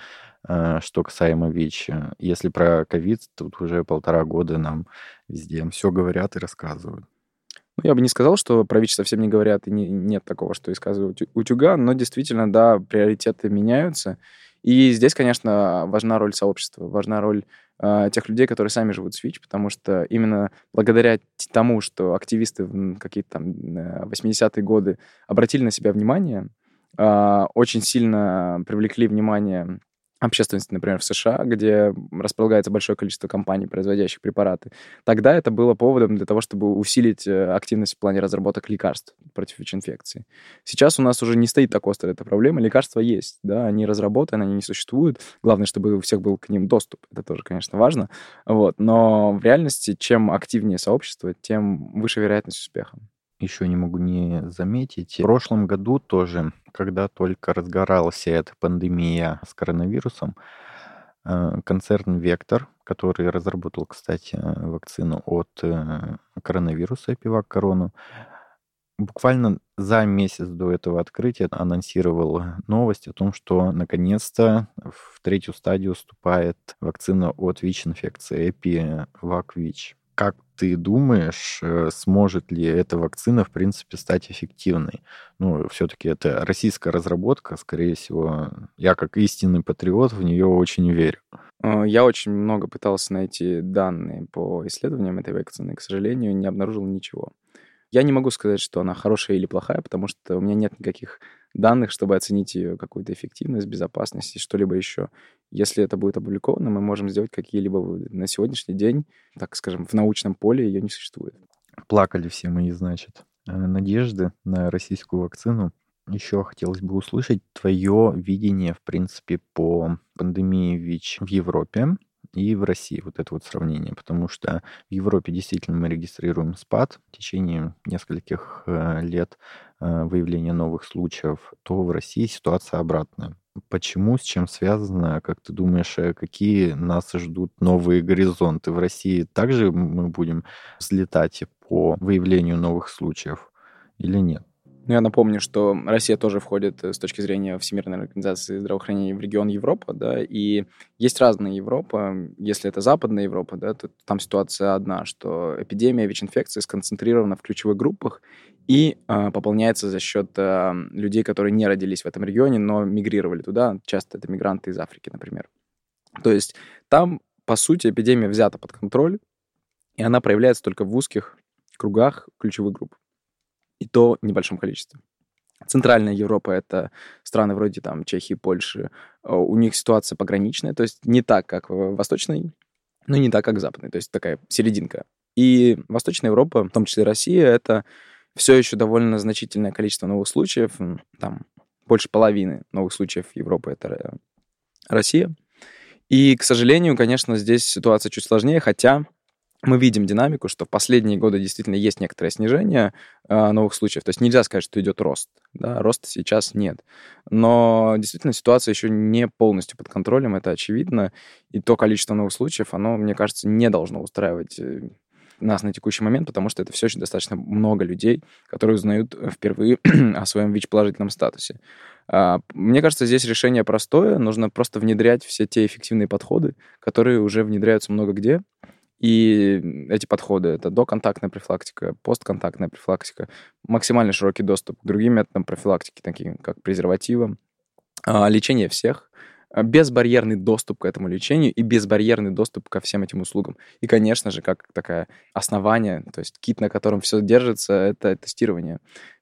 э, 0.49 0.79
что 0.81 1.03
касаемо 1.03 1.51
ВИЧ. 1.51 1.91
Если 2.19 2.49
про 2.49 2.85
ковид, 2.85 3.23
тут 3.35 3.61
уже 3.61 3.85
полтора 3.85 4.25
года 4.25 4.59
нам 4.59 4.87
везде 5.29 5.69
все 5.71 5.91
говорят 5.91 6.37
и 6.37 6.41
рассказывают. 6.41 7.05
Ну, 7.77 7.85
я 7.85 7.95
бы 7.95 8.01
не 8.01 8.09
сказал, 8.09 8.37
что 8.37 8.65
про 8.65 8.81
ВИЧ 8.81 8.95
совсем 8.95 9.21
не 9.21 9.29
говорят, 9.29 9.67
и 9.67 9.71
не- 9.71 9.89
нет 9.89 10.25
такого, 10.25 10.55
что 10.55 10.71
из 10.71 10.81
каждого 10.81 11.11
утю- 11.11 11.29
утюга, 11.35 11.77
но 11.77 11.93
действительно, 11.95 12.51
да, 12.51 12.79
приоритеты 12.79 13.49
меняются. 13.49 14.19
И 14.63 14.93
здесь, 14.93 15.15
конечно, 15.15 15.85
важна 15.87 16.19
роль 16.19 16.35
сообщества, 16.35 16.87
важна 16.87 17.21
роль 17.21 17.45
а, 17.79 18.11
тех 18.11 18.29
людей, 18.29 18.47
которые 18.47 18.71
сами 18.71 18.93
живут 18.93 19.15
с 19.15 19.25
ВИЧ, 19.25 19.41
потому 19.41 19.71
что 19.71 20.03
именно 20.05 20.51
благодаря 20.73 21.19
тому, 21.53 21.81
что 21.81 22.15
активисты 22.15 22.65
в 22.65 22.99
какие-то 22.99 23.31
там 23.31 23.53
э, 23.77 24.05
80-е 24.05 24.63
годы 24.63 24.99
обратили 25.27 25.63
на 25.63 25.71
себя 25.71 25.93
внимание, 25.93 26.49
а, 26.99 27.47
очень 27.55 27.81
сильно 27.81 28.63
привлекли 28.67 29.09
внимание 29.09 29.81
общественности, 30.21 30.73
например, 30.73 30.99
в 30.99 31.05
США, 31.05 31.43
где 31.45 31.93
располагается 32.13 32.71
большое 32.71 32.97
количество 32.97 33.27
компаний, 33.27 33.67
производящих 33.67 34.21
препараты, 34.21 34.71
тогда 35.05 35.35
это 35.35 35.51
было 35.51 35.75
поводом 35.75 36.17
для 36.17 36.27
того, 36.27 36.41
чтобы 36.41 36.75
усилить 36.75 37.27
э, 37.27 37.53
активность 37.53 37.97
в 37.97 37.99
плане 37.99 38.21
разработок 38.21 38.69
лекарств 38.69 39.15
против 39.35 39.59
ВИЧ-инфекции. 39.59 40.25
Сейчас 40.65 40.99
у 40.99 41.03
нас 41.03 41.23
уже 41.23 41.37
не 41.37 41.47
стоит 41.47 41.71
так 41.71 41.87
остро 41.87 42.09
эта 42.09 42.25
проблема, 42.25 42.61
лекарства 42.61 43.01
есть, 43.01 43.39
да, 43.43 43.67
они 43.67 43.87
разработаны, 43.87 44.45
они 44.45 44.55
не 44.55 44.63
существуют. 44.63 45.21
Главное, 45.43 45.67
чтобы 45.67 45.95
у 45.95 46.01
всех 46.01 46.21
был 46.21 46.37
к 46.37 46.51
ним 46.51 46.69
доступ, 46.69 47.01
это 47.11 47.23
тоже, 47.23 47.43
конечно, 47.43 47.79
важно. 47.79 48.11
Вот. 48.45 48.79
Но 48.79 49.33
в 49.33 49.43
реальности, 49.43 49.97
чем 49.99 50.31
активнее 50.31 50.79
сообщество, 50.79 51.35
тем 51.35 51.93
выше 51.99 52.21
вероятность 52.21 52.61
успеха. 52.61 52.99
Еще 53.41 53.67
не 53.69 53.77
могу 53.77 53.97
не 53.99 54.43
заметить. 54.51 55.17
В 55.19 55.23
прошлом 55.23 55.67
году 55.67 55.99
тоже, 55.99 56.53
когда 56.73 57.09
только 57.09 57.55
разгоралась 57.55 58.27
эта 58.27 58.53
пандемия 58.61 59.41
с 59.49 59.55
коронавирусом, 59.55 60.37
э, 61.25 61.61
концерн 61.65 62.19
Вектор, 62.19 62.69
который 62.85 63.31
разработал, 63.31 63.87
кстати, 63.87 64.39
вакцину 64.43 65.23
от 65.25 65.49
э, 65.63 66.17
коронавируса, 66.43 67.15
Пивак 67.17 67.49
Корону, 67.49 67.93
буквально 68.99 69.59
за 69.79 70.05
месяц 70.05 70.47
до 70.49 70.71
этого 70.71 71.01
открытия 71.01 71.49
анонсировал 71.51 72.43
новость 72.67 73.09
о 73.09 73.15
том, 73.15 73.33
что 73.33 73.73
наконец-то 73.73 74.69
в 74.77 75.21
третью 75.23 75.55
стадию 75.55 75.95
вступает 75.95 76.77
вакцина 76.81 77.31
от 77.31 77.63
ВИЧ-инфекции 77.63 78.51
EpiVac-ВИЧ. 78.51 79.97
Как 80.15 80.37
ты 80.61 80.77
думаешь, 80.77 81.61
э, 81.63 81.89
сможет 81.91 82.53
ли 82.53 82.65
эта 82.65 82.99
вакцина, 82.99 83.45
в 83.45 83.51
принципе, 83.51 83.97
стать 83.97 84.31
эффективной? 84.31 85.01
Ну, 85.39 85.67
все-таки 85.69 86.09
это 86.09 86.45
российская 86.45 86.91
разработка, 86.91 87.57
скорее 87.57 87.95
всего. 87.95 88.51
Я, 88.77 88.95
как 88.95 89.17
истинный 89.17 89.63
патриот, 89.63 90.13
в 90.13 90.23
нее 90.23 90.45
очень 90.45 90.93
верю. 90.93 91.21
Э, 91.63 91.85
Я 91.87 92.05
очень 92.05 92.33
много 92.33 92.69
пытался 92.69 93.15
найти 93.15 93.63
данные 93.63 94.27
по 94.31 94.67
исследованиям 94.67 95.19
этой 95.19 95.33
вакцины, 95.33 95.75
к 95.75 95.81
сожалению, 95.81 96.37
не 96.37 96.47
обнаружил 96.47 96.85
ничего. 96.85 97.33
Я 97.91 98.03
не 98.03 98.13
могу 98.13 98.31
сказать, 98.31 98.61
что 98.61 98.83
она 98.83 98.93
хорошая 98.93 99.39
или 99.39 99.47
плохая, 99.47 99.81
потому 99.81 100.09
что 100.09 100.37
у 100.37 100.43
меня 100.43 100.55
нет 100.55 100.79
никаких 100.79 101.21
данных, 101.55 101.91
чтобы 101.91 102.17
оценить 102.17 102.55
ее 102.55 102.77
какую-то 102.77 103.13
эффективность, 103.13 103.67
безопасность 103.67 104.37
и 104.37 104.39
что-либо 104.39 104.75
еще. 104.75 105.09
Если 105.51 105.83
это 105.83 105.97
будет 105.97 106.17
опубликовано, 106.17 106.71
мы 106.71 106.81
можем 106.81 107.09
сделать 107.09 107.31
какие-либо 107.31 107.79
выводы. 107.79 108.07
На 108.11 108.27
сегодняшний 108.27 108.75
день, 108.75 109.05
так 109.39 109.57
скажем, 109.57 109.85
в 109.85 109.93
научном 109.95 110.35
поле 110.35 110.65
ее 110.65 110.81
не 110.81 110.89
существует. 110.89 111.35
Плакали 111.89 112.29
все 112.29 112.49
мои, 112.49 112.71
значит, 112.71 113.25
э, 113.49 113.53
надежды 113.53 114.33
на 114.45 114.71
российскую 114.71 115.23
вакцину. 115.23 115.73
Еще 116.09 116.43
хотелось 116.45 116.81
бы 116.81 116.95
услышать 116.95 117.43
твое 117.53 118.13
видение, 118.17 118.75
в 118.75 118.83
принципе, 118.83 119.41
по 119.53 119.99
пандемии 120.17 120.77
ВИЧ 120.77 121.19
в 121.21 121.29
Европе 121.29 121.97
и 122.35 122.55
в 122.55 122.65
России, 122.65 123.01
вот 123.05 123.19
это 123.19 123.35
вот 123.35 123.45
сравнение, 123.45 123.95
потому 123.95 124.29
что 124.29 124.63
в 124.89 124.93
Европе 124.93 125.33
действительно 125.33 125.77
мы 125.77 125.89
регистрируем 125.89 126.55
спад 126.55 127.01
в 127.09 127.17
течение 127.17 127.75
нескольких 127.87 128.63
э, 128.67 129.01
лет 129.03 129.39
выявления 129.81 130.53
новых 130.53 130.85
случаев, 130.85 131.53
то 131.63 131.83
в 131.83 131.91
России 131.91 132.27
ситуация 132.27 132.81
обратная. 132.81 133.37
Почему, 133.69 134.17
с 134.17 134.23
чем 134.23 134.47
связано, 134.47 135.21
как 135.21 135.41
ты 135.41 135.53
думаешь, 135.53 135.99
э, 135.99 136.15
какие 136.15 136.73
нас 136.73 137.11
ждут 137.13 137.53
новые 137.61 138.01
горизонты? 138.03 138.71
В 138.71 138.79
России 138.79 139.25
также 139.25 139.73
мы 139.73 140.09
будем 140.09 140.45
взлетать 140.79 141.43
по 141.69 141.97
выявлению 142.01 142.57
новых 142.59 142.89
случаев 142.89 143.53
или 143.99 144.19
нет? 144.19 144.45
Ну, 144.87 144.95
я 144.95 145.01
напомню, 145.01 145.41
что 145.41 145.77
Россия 145.87 146.17
тоже 146.17 146.41
входит 146.41 146.83
э, 146.83 146.93
с 146.93 146.99
точки 146.99 147.21
зрения 147.21 147.59
Всемирной 147.59 147.99
организации 147.99 148.59
здравоохранения 148.59 149.15
в 149.15 149.21
регион 149.21 149.49
Европа, 149.49 149.93
да, 149.93 150.23
и 150.23 150.65
есть 150.99 151.21
разная 151.21 151.53
Европа. 151.53 152.17
Если 152.39 152.69
это 152.69 152.81
Западная 152.81 153.25
Европа, 153.25 153.57
да, 153.57 153.75
то 153.75 153.91
там 154.05 154.19
ситуация 154.19 154.75
одна, 154.75 155.05
что 155.05 155.55
эпидемия 155.61 156.07
ВИЧ-инфекции 156.07 156.61
сконцентрирована 156.61 157.37
в 157.37 157.43
ключевых 157.43 157.77
группах 157.77 158.23
и 158.67 158.97
э, 159.07 159.31
пополняется 159.31 159.91
за 159.91 160.01
счет 160.01 160.31
э, 160.37 160.73
людей, 160.93 161.25
которые 161.25 161.53
не 161.53 161.67
родились 161.67 162.03
в 162.03 162.07
этом 162.07 162.25
регионе, 162.25 162.59
но 162.59 162.85
мигрировали 162.85 163.43
туда. 163.43 163.79
Часто 163.85 164.19
это 164.19 164.33
мигранты 164.33 164.71
из 164.71 164.79
Африки, 164.79 165.11
например. 165.13 165.49
То 166.23 166.33
есть 166.33 166.55
там, 166.89 167.21
по 167.45 167.57
сути, 167.57 167.89
эпидемия 167.91 168.29
взята 168.29 168.59
под 168.59 168.73
контроль, 168.73 169.19
и 169.97 170.03
она 170.03 170.21
проявляется 170.21 170.63
только 170.63 170.85
в 170.85 170.97
узких 170.97 171.37
кругах 171.77 172.29
ключевых 172.39 172.73
групп 172.73 172.95
и 173.81 173.89
то 173.89 174.17
в 174.23 174.25
небольшом 174.25 174.59
количестве. 174.59 175.01
Центральная 175.67 176.15
Европа— 176.15 176.51
это 176.53 176.91
страны 177.23 177.55
вроде 177.55 177.81
там 177.81 178.05
Чехии, 178.05 178.35
Польши. 178.35 178.91
У 179.23 179.57
них 179.57 179.75
ситуация 179.75 180.17
пограничная, 180.17 180.73
то 180.73 180.83
есть 180.83 181.05
не 181.05 181.23
так, 181.23 181.47
как 181.47 181.69
в 181.69 181.97
Восточной, 181.97 182.53
но 183.07 183.17
не 183.17 183.31
так, 183.31 183.45
как 183.45 183.57
в 183.57 183.61
Западной, 183.61 183.91
то 183.91 183.97
есть 183.97 184.11
такая 184.11 184.39
серединка. 184.49 185.05
И 185.37 185.79
Восточная 185.89 186.31
Европа, 186.31 186.65
в 186.65 186.71
том 186.71 186.85
числе 186.85 187.05
Россия, 187.05 187.47
это 187.47 187.85
все 188.37 188.55
еще 188.55 188.77
довольно 188.77 189.19
значительное 189.19 189.73
количество 189.73 190.07
новых 190.07 190.29
случаев, 190.29 190.73
там 191.19 191.43
больше 191.87 192.09
половины 192.09 192.63
новых 192.73 192.93
случаев 192.93 193.27
Европы— 193.35 193.71
это 193.73 194.17
Россия. 194.89 195.35
И, 196.09 196.37
к 196.37 196.43
сожалению, 196.43 196.97
конечно, 196.97 197.37
здесь 197.37 197.67
ситуация 197.67 198.11
чуть 198.11 198.25
сложнее, 198.25 198.61
хотя 198.61 199.05
мы 199.63 199.79
видим 199.79 200.07
динамику, 200.07 200.49
что 200.49 200.65
в 200.65 200.69
последние 200.71 201.19
годы 201.19 201.39
действительно 201.39 201.75
есть 201.75 202.01
некоторое 202.01 202.31
снижение 202.31 202.95
э, 203.29 203.53
новых 203.53 203.75
случаев. 203.75 204.05
То 204.05 204.09
есть 204.09 204.21
нельзя 204.21 204.43
сказать, 204.43 204.65
что 204.65 204.81
идет 204.81 205.01
рост. 205.01 205.29
Да, 205.53 205.81
роста 205.81 206.09
сейчас 206.09 206.55
нет. 206.55 206.83
Но 207.31 207.97
действительно 207.99 208.33
ситуация 208.33 208.73
еще 208.73 208.89
не 208.89 209.29
полностью 209.29 209.77
под 209.77 209.89
контролем, 209.89 210.35
это 210.35 210.51
очевидно. 210.51 211.13
И 211.51 211.61
то 211.61 211.77
количество 211.77 212.15
новых 212.15 212.33
случаев, 212.33 212.73
оно, 212.73 212.97
мне 212.97 213.15
кажется, 213.15 213.49
не 213.49 213.69
должно 213.69 214.01
устраивать 214.01 214.59
э, 214.59 214.89
нас 215.41 215.63
на 215.63 215.73
текущий 215.73 216.05
момент, 216.05 216.27
потому 216.27 216.49
что 216.49 216.63
это 216.63 216.73
все 216.73 216.87
еще 216.87 216.99
достаточно 216.99 217.37
много 217.37 217.85
людей, 217.85 218.23
которые 218.47 218.77
узнают 218.77 219.15
впервые 219.31 219.79
о 220.15 220.25
своем 220.27 220.53
ВИЧ-положительном 220.53 221.11
статусе. 221.11 221.59
А, 222.09 222.41
мне 222.55 222.83
кажется, 222.83 223.07
здесь 223.07 223.25
решение 223.25 223.65
простое. 223.65 224.19
Нужно 224.19 224.51
просто 224.51 224.81
внедрять 224.81 225.25
все 225.25 225.47
те 225.47 225.67
эффективные 225.67 226.09
подходы, 226.09 226.55
которые 226.79 227.21
уже 227.21 227.45
внедряются 227.45 227.93
много 227.93 228.13
где. 228.13 228.41
И 229.01 229.87
эти 229.89 230.05
подходы— 230.05 230.49
это 230.51 230.71
доконтактная 230.71 231.31
профилактика, 231.31 231.95
постконтактная 232.03 232.69
профилактика, 232.69 233.29
максимально 233.67 234.13
широкий 234.13 234.43
доступ 234.43 234.79
к 234.79 234.85
другим 234.85 235.15
методам 235.15 235.45
профилактики, 235.45 236.01
таким 236.03 236.37
как 236.37 236.63
презервативам, 236.63 237.39
а, 238.05 238.29
лечение 238.29 238.69
всех, 238.69 239.11
а, 239.51 239.63
безбарьерный 239.63 240.37
доступ 240.37 240.81
к 240.81 240.85
этому 240.85 241.09
лечению 241.09 241.53
и 241.53 241.63
безбарьерный 241.63 242.31
доступ 242.31 242.69
ко 242.69 242.81
всем 242.81 243.03
этим 243.03 243.23
услугам. 243.23 243.57
И, 243.81 243.87
конечно 243.87 244.31
же, 244.31 244.43
как 244.43 244.67
такое 244.75 245.09
основание, 245.33 246.05
то 246.13 246.19
есть 246.21 246.39
кит, 246.39 246.61
на 246.61 246.69
котором 246.69 247.01
все 247.01 247.23
держится, 247.23 247.73
это 247.73 248.17
тестирование 248.17 248.81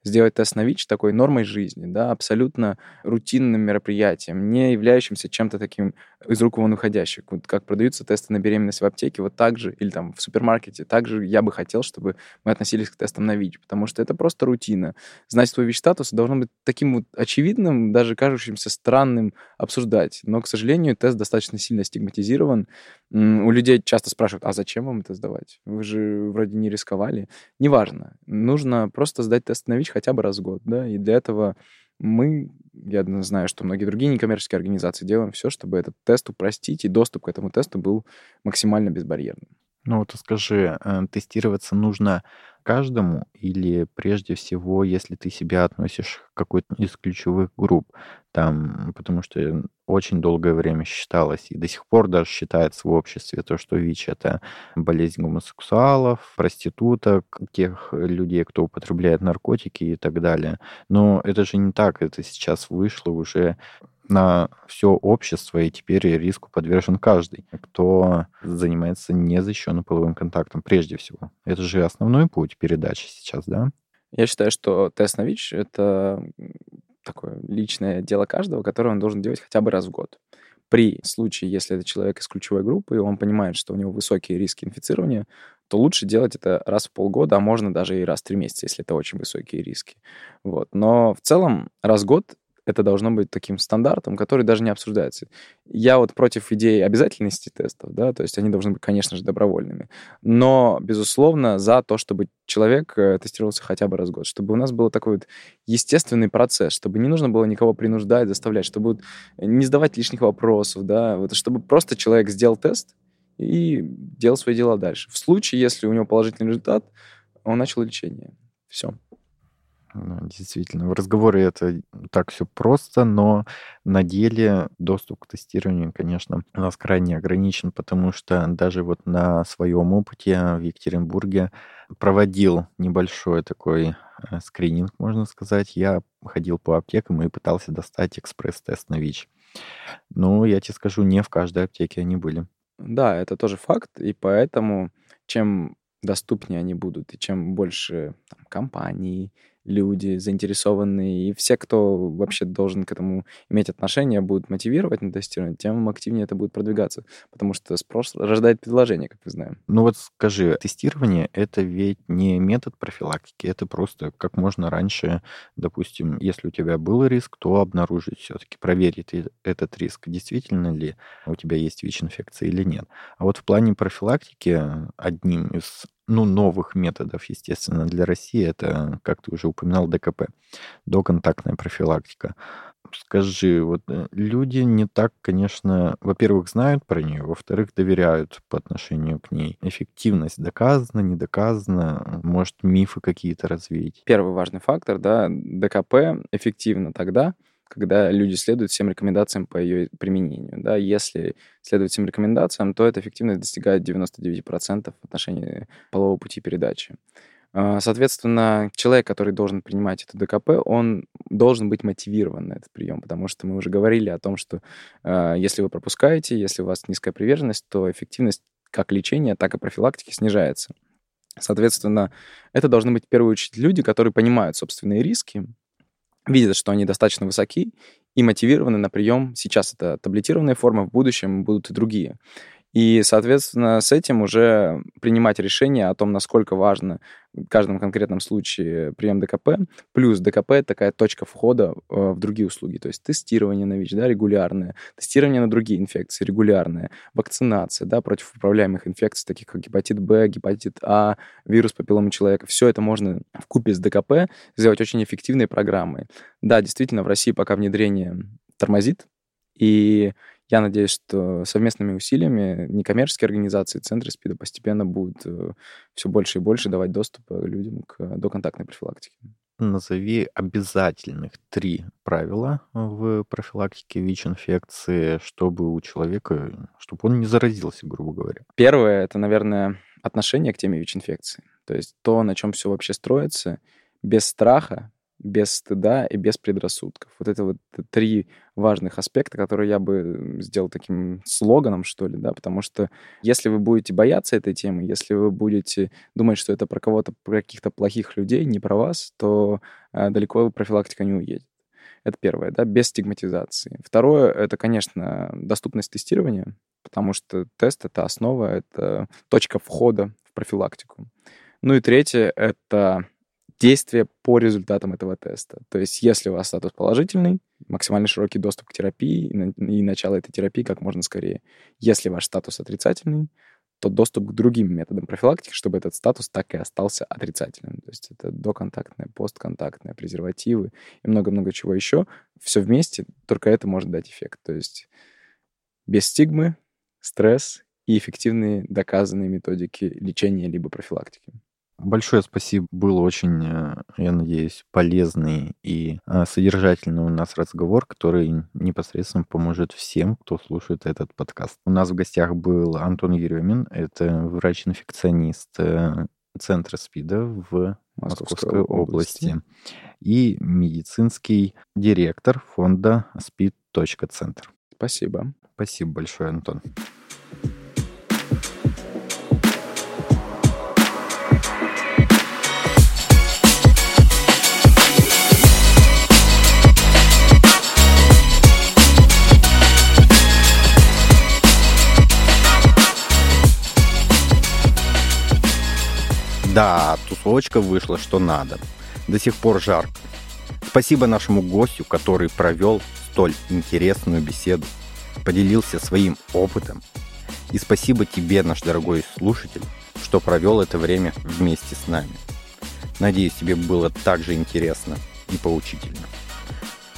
сделать 0.08 0.34
тест 0.34 0.56
на 0.56 0.64
ВИЧ 0.64 0.86
такой 0.86 1.12
нормой 1.12 1.44
жизни, 1.44 1.86
да, 1.86 2.10
абсолютно 2.10 2.78
рутинным 3.04 3.60
мероприятием, 3.60 4.50
не 4.50 4.72
являющимся 4.72 5.28
чем-то 5.28 5.58
таким 5.58 5.94
из 6.26 6.40
рук 6.42 6.58
вон 6.58 6.72
уходящим. 6.72 7.22
Вот 7.30 7.46
как 7.46 7.64
продаются 7.64 8.04
тесты 8.04 8.32
на 8.32 8.40
беременность 8.40 8.80
в 8.80 8.84
аптеке, 8.84 9.22
вот 9.22 9.36
так 9.36 9.58
же, 9.58 9.72
или 9.78 9.90
там 9.90 10.12
в 10.12 10.20
супермаркете, 10.20 10.84
так 10.84 11.06
же 11.06 11.24
я 11.24 11.42
бы 11.42 11.52
хотел, 11.52 11.82
чтобы 11.82 12.16
мы 12.44 12.52
относились 12.52 12.90
к 12.90 12.96
тестам 12.96 13.26
на 13.26 13.36
ВИЧ, 13.36 13.60
потому 13.60 13.86
что 13.86 14.02
это 14.02 14.14
просто 14.14 14.46
рутина. 14.46 14.94
Знать 15.28 15.48
свой 15.48 15.66
ВИЧ-статус 15.66 16.12
должно 16.12 16.36
быть 16.36 16.48
таким 16.64 16.94
вот 16.96 17.04
очевидным, 17.16 17.92
даже 17.92 18.16
кажущимся 18.16 18.70
странным 18.70 19.32
обсуждать. 19.58 20.20
Но, 20.24 20.40
к 20.40 20.48
сожалению, 20.48 20.96
тест 20.96 21.16
достаточно 21.16 21.58
сильно 21.58 21.84
стигматизирован. 21.84 22.66
У 23.10 23.50
людей 23.50 23.80
часто 23.82 24.10
спрашивают, 24.10 24.44
а 24.44 24.52
зачем 24.52 24.84
вам 24.84 25.00
это 25.00 25.14
сдавать? 25.14 25.60
Вы 25.64 25.82
же 25.82 26.30
вроде 26.30 26.56
не 26.56 26.68
рисковали. 26.68 27.28
Неважно. 27.58 28.16
Нужно 28.26 28.90
просто 28.90 29.22
сдать 29.22 29.46
тест 29.46 29.66
на 29.66 29.76
ВИЧ 29.76 29.90
хотя 29.90 30.12
бы 30.12 30.22
раз 30.22 30.38
в 30.38 30.42
год, 30.42 30.60
да, 30.64 30.86
и 30.86 30.98
для 30.98 31.14
этого 31.14 31.56
мы, 31.98 32.50
я 32.74 33.04
знаю, 33.22 33.48
что 33.48 33.64
многие 33.64 33.86
другие 33.86 34.12
некоммерческие 34.12 34.58
организации 34.58 35.06
делаем 35.06 35.32
все, 35.32 35.50
чтобы 35.50 35.78
этот 35.78 35.94
тест 36.04 36.28
упростить, 36.28 36.84
и 36.84 36.88
доступ 36.88 37.24
к 37.24 37.28
этому 37.28 37.50
тесту 37.50 37.78
был 37.78 38.06
максимально 38.44 38.90
безбарьерным. 38.90 39.48
Ну 39.88 40.00
вот 40.00 40.12
скажи, 40.14 40.76
э, 40.84 41.06
тестироваться 41.10 41.74
нужно 41.74 42.22
каждому 42.62 43.24
или 43.32 43.86
прежде 43.94 44.34
всего, 44.34 44.84
если 44.84 45.14
ты 45.14 45.30
себя 45.30 45.64
относишь 45.64 46.20
к 46.34 46.36
какой-то 46.36 46.74
из 46.74 46.94
ключевых 46.98 47.48
групп, 47.56 47.90
там, 48.30 48.92
потому 48.94 49.22
что 49.22 49.62
очень 49.86 50.20
долгое 50.20 50.52
время 50.52 50.84
считалось 50.84 51.46
и 51.48 51.56
до 51.56 51.66
сих 51.68 51.86
пор 51.86 52.08
даже 52.08 52.28
считается 52.28 52.86
в 52.86 52.92
обществе 52.92 53.42
то, 53.42 53.56
что 53.56 53.76
ВИЧ 53.76 54.10
это 54.10 54.42
болезнь 54.76 55.22
гомосексуалов, 55.22 56.34
проституток, 56.36 57.38
тех 57.52 57.88
людей, 57.94 58.44
кто 58.44 58.64
употребляет 58.64 59.22
наркотики 59.22 59.84
и 59.84 59.96
так 59.96 60.20
далее. 60.20 60.58
Но 60.90 61.22
это 61.24 61.46
же 61.46 61.56
не 61.56 61.72
так, 61.72 62.02
это 62.02 62.22
сейчас 62.22 62.68
вышло 62.68 63.10
уже 63.12 63.56
на 64.08 64.48
все 64.66 64.90
общество, 64.90 65.58
и 65.58 65.70
теперь 65.70 66.06
риску 66.06 66.50
подвержен 66.52 66.96
каждый, 66.96 67.44
кто 67.62 68.26
занимается 68.42 69.12
незащищенным 69.12 69.84
половым 69.84 70.14
контактом 70.14 70.62
прежде 70.62 70.96
всего. 70.96 71.30
Это 71.44 71.62
же 71.62 71.84
основной 71.84 72.28
путь 72.28 72.56
передачи 72.58 73.06
сейчас, 73.08 73.44
да? 73.46 73.70
Я 74.12 74.26
считаю, 74.26 74.50
что 74.50 74.90
тест 74.90 75.18
на 75.18 75.22
ВИЧ— 75.22 75.52
это 75.54 76.22
такое 77.04 77.38
личное 77.46 78.02
дело 78.02 78.26
каждого, 78.26 78.62
которое 78.62 78.90
он 78.90 78.98
должен 78.98 79.22
делать 79.22 79.40
хотя 79.40 79.60
бы 79.60 79.70
раз 79.70 79.86
в 79.86 79.90
год. 79.90 80.18
При 80.68 81.00
случае, 81.02 81.50
если 81.50 81.76
это 81.76 81.84
человек 81.84 82.20
из 82.20 82.28
ключевой 82.28 82.62
группы, 82.62 82.96
и 82.96 82.98
он 82.98 83.16
понимает, 83.16 83.56
что 83.56 83.72
у 83.72 83.76
него 83.76 83.90
высокие 83.90 84.38
риски 84.38 84.66
инфицирования, 84.66 85.26
то 85.68 85.78
лучше 85.78 86.06
делать 86.06 86.36
это 86.36 86.62
раз 86.66 86.86
в 86.86 86.92
полгода, 86.92 87.36
а 87.36 87.40
можно 87.40 87.72
даже 87.72 87.98
и 87.98 88.04
раз 88.04 88.20
в 88.20 88.24
три 88.24 88.36
месяца, 88.36 88.66
если 88.66 88.84
это 88.84 88.94
очень 88.94 89.18
высокие 89.18 89.62
риски. 89.62 89.96
Вот. 90.44 90.68
Но 90.72 91.14
в 91.14 91.20
целом 91.22 91.70
раз 91.82 92.02
в 92.02 92.06
год 92.06 92.34
это 92.68 92.82
должно 92.82 93.10
быть 93.10 93.30
таким 93.30 93.58
стандартом, 93.58 94.16
который 94.16 94.44
даже 94.44 94.62
не 94.62 94.70
обсуждается. 94.70 95.26
Я 95.66 95.98
вот 95.98 96.14
против 96.14 96.52
идеи 96.52 96.80
обязательности 96.80 97.50
тестов, 97.50 97.94
да, 97.94 98.12
то 98.12 98.22
есть 98.22 98.38
они 98.38 98.50
должны 98.50 98.72
быть, 98.72 98.80
конечно 98.82 99.16
же, 99.16 99.24
добровольными, 99.24 99.88
но, 100.22 100.78
безусловно, 100.80 101.58
за 101.58 101.82
то, 101.82 101.98
чтобы 101.98 102.28
человек 102.46 102.94
э, 102.96 103.18
тестировался 103.20 103.62
хотя 103.62 103.88
бы 103.88 103.96
раз 103.96 104.10
в 104.10 104.12
год, 104.12 104.26
чтобы 104.26 104.54
у 104.54 104.56
нас 104.56 104.72
был 104.72 104.90
такой 104.90 105.14
вот 105.14 105.28
естественный 105.66 106.28
процесс, 106.28 106.72
чтобы 106.72 106.98
не 106.98 107.08
нужно 107.08 107.28
было 107.28 107.44
никого 107.44 107.74
принуждать, 107.74 108.28
заставлять, 108.28 108.64
чтобы 108.64 108.98
не 109.38 109.64
задавать 109.64 109.96
лишних 109.96 110.20
вопросов, 110.20 110.84
да, 110.84 111.16
вот, 111.16 111.34
чтобы 111.34 111.60
просто 111.60 111.96
человек 111.96 112.28
сделал 112.28 112.56
тест 112.56 112.94
и 113.38 113.80
делал 113.82 114.36
свои 114.36 114.54
дела 114.54 114.76
дальше. 114.76 115.10
В 115.10 115.18
случае, 115.18 115.60
если 115.60 115.86
у 115.86 115.92
него 115.92 116.04
положительный 116.04 116.48
результат, 116.48 116.84
он 117.44 117.58
начал 117.58 117.82
лечение. 117.82 118.36
Все. 118.68 118.94
Ну, 120.00 120.18
действительно, 120.22 120.88
в 120.88 120.92
разговоре 120.92 121.42
это 121.42 121.80
так 122.10 122.30
все 122.30 122.46
просто, 122.46 123.04
но 123.04 123.44
на 123.84 124.02
деле 124.02 124.68
доступ 124.78 125.20
к 125.20 125.26
тестированию, 125.26 125.92
конечно, 125.92 126.42
у 126.54 126.60
нас 126.60 126.76
крайне 126.76 127.16
ограничен, 127.16 127.72
потому 127.72 128.12
что 128.12 128.46
даже 128.46 128.82
вот 128.82 129.04
на 129.06 129.44
своем 129.44 129.92
опыте 129.92 130.54
в 130.54 130.60
Екатеринбурге 130.60 131.50
проводил 131.98 132.66
небольшой 132.76 133.42
такой 133.42 133.96
э, 134.30 134.40
скрининг, 134.40 134.92
можно 134.98 135.24
сказать. 135.24 135.74
Я 135.74 136.02
ходил 136.24 136.58
по 136.58 136.76
аптекам 136.76 137.22
и 137.22 137.28
пытался 137.28 137.72
достать 137.72 138.18
экспресс-тест 138.18 138.90
на 138.90 138.98
ВИЧ. 138.98 139.28
Ну, 140.14 140.44
я 140.44 140.60
тебе 140.60 140.74
скажу, 140.74 141.02
не 141.02 141.22
в 141.22 141.28
каждой 141.28 141.64
аптеке 141.64 142.02
они 142.02 142.16
были. 142.16 142.46
Да, 142.78 143.16
это 143.16 143.36
тоже 143.36 143.56
факт, 143.56 143.98
и 143.98 144.12
поэтому 144.12 144.90
чем 145.26 145.76
доступнее 146.02 146.60
они 146.60 146.74
будут, 146.74 147.14
и 147.14 147.18
чем 147.18 147.54
больше 147.54 148.14
там, 148.28 148.44
компаний, 148.48 149.32
люди 149.64 150.18
заинтересованные, 150.18 151.30
и 151.30 151.32
все, 151.34 151.56
кто 151.56 151.96
вообще 151.96 152.44
должен 152.44 152.84
к 152.84 152.92
этому 152.92 153.26
иметь 153.50 153.68
отношение, 153.68 154.20
будут 154.20 154.50
мотивировать 154.50 155.02
на 155.02 155.12
тестирование, 155.12 155.56
тем 155.56 155.88
активнее 155.88 156.24
это 156.24 156.34
будет 156.34 156.52
продвигаться, 156.52 157.04
потому 157.30 157.54
что 157.54 157.76
спрос 157.76 158.14
рождает 158.14 158.60
предложение, 158.60 159.08
как 159.08 159.18
мы 159.24 159.30
знаем. 159.30 159.58
Ну 159.66 159.82
вот 159.82 159.96
скажи, 159.96 160.56
тестирование— 160.60 161.28
это 161.32 161.62
ведь 161.62 161.98
не 162.08 162.38
метод 162.38 162.76
профилактики, 162.78 163.46
это 163.46 163.66
просто 163.66 164.12
как 164.16 164.36
можно 164.36 164.70
раньше, 164.70 165.22
допустим, 165.56 166.18
если 166.18 166.48
у 166.48 166.50
тебя 166.50 166.78
был 166.78 167.04
риск, 167.06 167.36
то 167.38 167.56
обнаружить 167.56 168.18
все-таки, 168.18 168.56
проверить 168.58 169.12
этот 169.42 169.78
риск, 169.78 170.08
действительно 170.08 170.72
ли 170.72 170.96
у 171.26 171.34
тебя 171.36 171.56
есть 171.56 171.82
ВИЧ-инфекция 171.82 172.48
или 172.48 172.64
нет. 172.64 172.86
А 173.18 173.24
вот 173.24 173.36
в 173.36 173.44
плане 173.44 173.74
профилактики 173.74 174.62
одним 174.96 175.48
из 175.48 175.84
ну, 176.08 176.24
новых 176.24 176.74
методов, 176.74 177.24
естественно, 177.26 177.86
для 177.86 178.04
России, 178.04 178.44
это, 178.44 178.98
как 179.02 179.22
ты 179.22 179.32
уже 179.32 179.46
упоминал, 179.46 179.86
ДКП, 179.86 180.26
доконтактная 180.86 181.54
профилактика. 181.54 182.34
Скажи, 182.92 183.62
вот 183.62 183.82
э, 183.88 184.08
люди 184.12 184.60
не 184.60 184.86
так, 184.86 185.12
конечно, 185.20 185.96
во-первых, 186.00 186.48
знают 186.48 186.86
про 186.86 187.02
нее, 187.02 187.22
во-вторых, 187.22 187.70
доверяют 187.76 188.40
по 188.48 188.56
отношению 188.56 189.20
к 189.20 189.30
ней. 189.30 189.58
Эффективность 189.60 190.42
доказана, 190.42 191.00
не 191.00 191.14
доказана, 191.14 192.20
может, 192.22 192.56
мифы 192.62 193.00
какие-то 193.00 193.46
развеять. 193.46 194.02
Первый 194.06 194.32
важный 194.32 194.60
фактор, 194.60 194.98
да, 194.98 195.28
ДКП 195.28 196.24
эффективно 196.32 196.94
тогда, 196.94 197.34
когда 197.68 198.10
люди 198.10 198.34
следуют 198.34 198.70
всем 198.70 198.88
рекомендациям 198.88 199.46
по 199.46 199.58
ее 199.58 199.88
применению. 199.98 200.62
Да? 200.62 200.76
Если 200.76 201.36
следовать 201.62 201.92
всем 201.92 202.06
рекомендациям, 202.06 202.74
то 202.74 202.86
эта 202.86 203.00
эффективность 203.00 203.40
достигает 203.40 203.88
99% 203.88 204.92
в 205.00 205.04
отношении 205.04 205.66
полового 205.90 206.16
пути 206.16 206.40
передачи. 206.40 206.96
А, 207.52 207.80
соответственно, 207.80 208.70
человек, 208.74 209.06
который 209.06 209.32
должен 209.32 209.62
принимать 209.62 210.04
это 210.04 210.18
ДКП, 210.18 210.50
он 210.64 211.06
должен 211.30 211.68
быть 211.68 211.82
мотивирован 211.82 212.48
на 212.48 212.54
этот 212.54 212.70
прием, 212.72 213.00
потому 213.00 213.28
что 213.28 213.46
мы 213.46 213.56
уже 213.56 213.70
говорили 213.70 214.10
о 214.10 214.18
том, 214.18 214.36
что 214.36 214.60
э, 215.02 215.34
если 215.38 215.62
вы 215.62 215.70
пропускаете, 215.70 216.38
если 216.38 216.62
у 216.62 216.66
вас 216.66 216.88
низкая 216.88 217.12
приверженность, 217.12 217.64
то 217.68 217.90
эффективность 217.90 218.42
как 218.70 218.92
лечения, 218.92 219.34
так 219.34 219.54
и 219.54 219.58
профилактики 219.58 220.12
снижается. 220.12 220.74
Соответственно, 221.40 222.12
это 222.52 222.68
должны 222.68 222.92
быть 222.92 223.06
в 223.06 223.08
первую 223.08 223.32
очередь 223.32 223.56
люди, 223.56 223.82
которые 223.82 224.12
понимают 224.12 224.56
собственные 224.56 225.02
риски, 225.02 225.44
видят, 226.28 226.56
что 226.56 226.72
они 226.72 226.84
достаточно 226.84 227.26
высоки 227.26 227.72
и 228.14 228.22
мотивированы 228.22 228.78
на 228.78 228.90
прием. 228.90 229.34
Сейчас 229.34 229.74
это 229.74 229.98
таблетированная 229.98 230.54
форма, 230.54 230.86
в 230.86 230.90
будущем 230.90 231.44
будут 231.44 231.70
и 231.70 231.74
другие. 231.74 232.16
И, 232.78 233.02
соответственно, 233.02 233.80
с 233.80 233.90
этим 233.90 234.22
уже 234.22 234.84
принимать 235.00 235.40
решение 235.40 235.88
о 235.88 235.94
том, 235.96 236.12
насколько 236.12 236.54
важно 236.54 237.00
в 237.34 237.48
каждом 237.48 237.80
конкретном 237.80 238.20
случае 238.20 238.92
прием 238.92 239.18
ДКП. 239.18 239.58
Плюс 239.92 240.20
ДКП— 240.20 240.52
это 240.52 240.68
такая 240.68 240.92
точка 240.92 241.24
входа 241.24 241.74
э, 241.74 241.74
в 241.88 242.20
другие 242.20 242.46
услуги. 242.46 242.78
То 242.78 242.86
есть 242.86 243.02
тестирование 243.02 243.66
на 243.66 243.72
ВИЧ, 243.72 243.94
да, 243.94 244.06
регулярное, 244.06 244.76
тестирование 244.94 245.40
на 245.40 245.50
другие 245.50 245.80
инфекции 245.80 246.24
регулярное, 246.24 246.92
вакцинация, 247.14 247.84
да, 247.84 248.00
против 248.00 248.32
управляемых 248.36 248.86
инфекций, 248.86 249.26
таких 249.26 249.48
как 249.48 249.60
гепатит 249.60 249.98
Б, 249.98 250.28
гепатит 250.28 250.78
А, 250.80 251.16
вирус 251.46 251.72
папилломы 251.72 252.12
человека. 252.12 252.46
Все 252.46 252.68
это 252.68 252.80
можно 252.80 253.22
в 253.32 253.48
купе 253.48 253.74
с 253.74 253.80
ДКП 253.80 254.30
сделать 254.56 254.80
очень 254.80 255.02
эффективной 255.02 255.48
программой. 255.48 256.06
Да, 256.42 256.62
действительно, 256.62 257.02
в 257.02 257.08
России 257.08 257.32
пока 257.32 257.56
внедрение 257.56 258.18
тормозит, 258.56 259.08
и 259.58 260.12
я 260.48 260.60
надеюсь, 260.60 260.90
что 260.90 261.44
совместными 261.44 261.92
усилиями 261.94 262.66
некоммерческие 262.68 263.26
организации, 263.26 263.80
центры 263.80 264.10
СПИДа 264.10 264.36
постепенно 264.36 264.86
будут 264.86 265.26
э, 265.26 265.52
все 265.94 266.08
больше 266.08 266.38
и 266.38 266.42
больше 266.42 266.68
давать 266.68 266.90
доступ 266.90 267.24
э, 267.30 267.46
людям 267.46 267.82
к 267.82 267.98
доконтактной 267.98 268.64
профилактике. 268.64 269.16
Назови 269.58 270.28
обязательных 270.34 271.32
три 271.50 271.84
правила 272.04 272.62
в 272.72 273.24
профилактике 273.24 274.00
ВИЧ-инфекции, 274.00 275.18
чтобы 275.22 275.74
у 275.74 275.80
человека, 275.80 276.68
чтобы 276.78 277.00
он 277.02 277.18
не 277.18 277.26
заразился, 277.26 277.86
грубо 277.86 278.12
говоря. 278.12 278.42
Первое— 278.54 279.02
это, 279.04 279.18
наверное, 279.18 279.78
отношение 280.02 280.52
к 280.52 280.58
теме 280.58 280.78
ВИЧ-инфекции. 280.78 281.42
То 281.64 281.74
есть 281.74 281.96
то, 282.02 282.22
на 282.22 282.34
чем 282.34 282.52
все 282.52 282.70
вообще 282.70 282.94
строится, 282.94 283.58
без 284.02 284.26
страха, 284.26 284.92
без 285.18 285.52
стыда 285.52 286.06
и 286.06 286.16
без 286.16 286.38
предрассудков. 286.38 287.10
Вот 287.18 287.28
это 287.28 287.44
вот 287.44 287.56
три 287.90 288.28
важных 288.54 288.98
аспекта, 288.98 289.36
которые 289.36 289.68
я 289.68 289.78
бы 289.78 290.36
сделал 290.40 290.68
таким 290.68 291.22
слоганом, 291.24 291.84
что 291.84 292.06
ли, 292.06 292.16
да, 292.16 292.32
потому 292.32 292.62
что 292.62 292.90
если 293.22 293.48
вы 293.48 293.58
будете 293.58 293.92
бояться 293.92 294.36
этой 294.36 294.54
темы, 294.54 294.84
если 294.84 295.14
вы 295.14 295.30
будете 295.30 295.90
думать, 296.14 296.38
что 296.38 296.52
это 296.52 296.66
про 296.66 296.80
кого-то, 296.80 297.12
про 297.24 297.42
каких-то 297.42 297.70
плохих 297.70 298.16
людей, 298.16 298.44
не 298.44 298.60
про 298.60 298.76
вас, 298.76 299.12
то 299.16 299.60
э, 299.92 300.10
далеко 300.10 300.50
профилактика 300.50 301.04
не 301.04 301.12
уедет. 301.12 301.46
Это 302.04 302.16
первое, 302.20 302.50
да, 302.52 302.64
без 302.64 302.88
стигматизации. 302.88 303.80
Второе, 303.84 304.30
это, 304.30 304.56
конечно, 304.56 305.30
доступность 305.34 305.90
тестирования, 305.90 306.54
потому 306.82 307.12
что 307.12 307.46
тест— 307.56 307.84
это 307.86 308.04
основа, 308.04 308.46
это 308.46 309.08
точка 309.28 309.58
входа 309.58 310.12
в 310.24 310.32
профилактику. 310.32 311.08
Ну 311.60 311.74
и 311.74 311.80
третье— 311.80 312.32
это 312.36 313.06
действия 313.60 314.06
по 314.22 314.38
результатам 314.38 314.92
этого 314.92 315.16
теста. 315.16 315.58
То 315.68 315.78
есть 315.78 316.02
если 316.02 316.30
у 316.30 316.34
вас 316.34 316.48
статус 316.48 316.72
положительный, 316.72 317.40
максимально 317.66 318.06
широкий 318.06 318.38
доступ 318.38 318.68
к 318.68 318.72
терапии 318.72 319.26
и, 319.26 319.82
начало 319.82 320.16
этой 320.16 320.32
терапии 320.32 320.62
как 320.62 320.80
можно 320.80 321.02
скорее. 321.02 321.42
Если 321.78 322.08
ваш 322.08 322.24
статус 322.24 322.60
отрицательный, 322.60 323.28
то 323.80 323.88
доступ 323.88 324.28
к 324.28 324.32
другим 324.32 324.74
методам 324.74 325.06
профилактики, 325.06 325.52
чтобы 325.52 325.78
этот 325.78 325.94
статус 325.94 326.28
так 326.28 326.52
и 326.54 326.56
остался 326.56 327.04
отрицательным. 327.04 327.76
То 327.76 327.90
есть 327.90 328.10
это 328.10 328.32
доконтактное, 328.32 329.08
постконтактное, 329.14 329.94
презервативы 329.94 330.72
и 331.04 331.08
много-много 331.08 331.52
чего 331.52 331.74
еще. 331.74 332.06
Все 332.40 332.60
вместе, 332.60 333.04
только 333.26 333.50
это 333.50 333.68
может 333.68 333.90
дать 333.90 334.08
эффект. 334.08 334.40
То 334.44 334.52
есть 334.52 334.88
без 335.86 336.06
стигмы, 336.06 336.56
стресс 337.00 337.62
и 337.86 337.96
эффективные 337.98 338.64
доказанные 338.68 339.28
методики 339.28 339.84
лечения 339.84 340.48
либо 340.48 340.70
профилактики. 340.70 341.32
Большое 341.78 342.22
спасибо. 342.22 342.66
Был 342.72 342.98
очень, 342.98 343.44
э, 343.44 343.74
я 343.98 344.12
надеюсь, 344.12 344.64
полезный 344.72 345.56
и 345.62 346.00
э, 346.06 346.24
содержательный 346.26 347.04
у 347.04 347.08
нас 347.08 347.36
разговор, 347.36 347.86
который 347.86 348.44
непосредственно 348.52 349.22
поможет 349.22 349.72
всем, 349.72 350.16
кто 350.16 350.38
слушает 350.38 350.86
этот 350.86 351.14
подкаст. 351.14 351.58
У 351.64 351.70
нас 351.70 351.90
в 351.90 351.94
гостях 351.94 352.34
был 352.34 352.76
Антон 352.76 353.12
Еремин, 353.12 353.68
это 353.70 354.22
врач-инфекционист 354.26 355.50
э, 355.60 356.06
Центра 356.36 356.76
СПИДа 356.76 357.24
в 357.24 357.78
Московской, 357.96 358.60
области. 358.60 359.26
области 359.26 359.42
и 360.00 360.36
медицинский 360.40 361.54
директор 361.76 362.42
фонда 362.54 363.06
СПИД.Центр. 363.18 364.52
Спасибо. 364.74 365.32
Спасибо 365.54 365.92
большое, 365.92 366.30
Антон. 366.30 366.60
Да, 387.28 387.32
тусовочка 387.32 387.60
вышла 387.60 387.98
что 387.98 388.18
надо. 388.18 388.58
До 389.06 389.18
сих 389.20 389.34
пор 389.34 389.60
жарко. 389.60 389.92
Спасибо 390.66 391.06
нашему 391.06 391.42
гостю, 391.42 391.84
который 391.84 392.30
провел 392.30 392.80
столь 393.12 393.34
интересную 393.50 394.22
беседу, 394.22 394.64
поделился 395.24 395.78
своим 395.78 396.16
опытом. 396.32 396.82
И 397.52 397.58
спасибо 397.58 398.06
тебе, 398.06 398.42
наш 398.42 398.62
дорогой 398.62 399.04
слушатель, 399.18 399.62
что 400.02 400.20
провел 400.20 400.62
это 400.62 400.78
время 400.78 401.12
вместе 401.22 401.74
с 401.74 401.86
нами. 401.86 402.16
Надеюсь, 402.98 403.34
тебе 403.34 403.56
было 403.56 403.90
так 403.90 404.22
же 404.22 404.32
интересно 404.32 404.96
и 405.30 405.36
поучительно. 405.36 406.06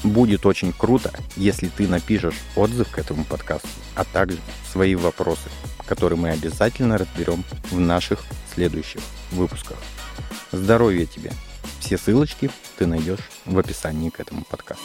Будет 0.03 0.46
очень 0.46 0.72
круто, 0.72 1.12
если 1.36 1.68
ты 1.68 1.86
напишешь 1.86 2.36
отзыв 2.57 2.90
к 2.90 2.98
этому 2.98 3.24
подкасту, 3.24 3.68
а 3.94 4.05
также 4.05 4.38
свои 4.70 4.94
вопросы, 4.94 5.51
которые 5.86 6.18
мы 6.18 6.30
обязательно 6.30 6.96
разберем 6.96 7.44
в 7.70 7.78
наших 7.78 8.24
следующих 8.55 9.03
выпусках. 9.30 9.76
Здоровья 10.53 11.07
тебе! 11.07 11.32
Все 11.80 11.98
ссылочки 11.98 12.51
ты 12.78 12.86
найдешь 12.86 13.20
в 13.44 13.59
описании 13.59 14.11
к 14.11 14.20
этому 14.20 14.44
подкасту. 14.44 14.84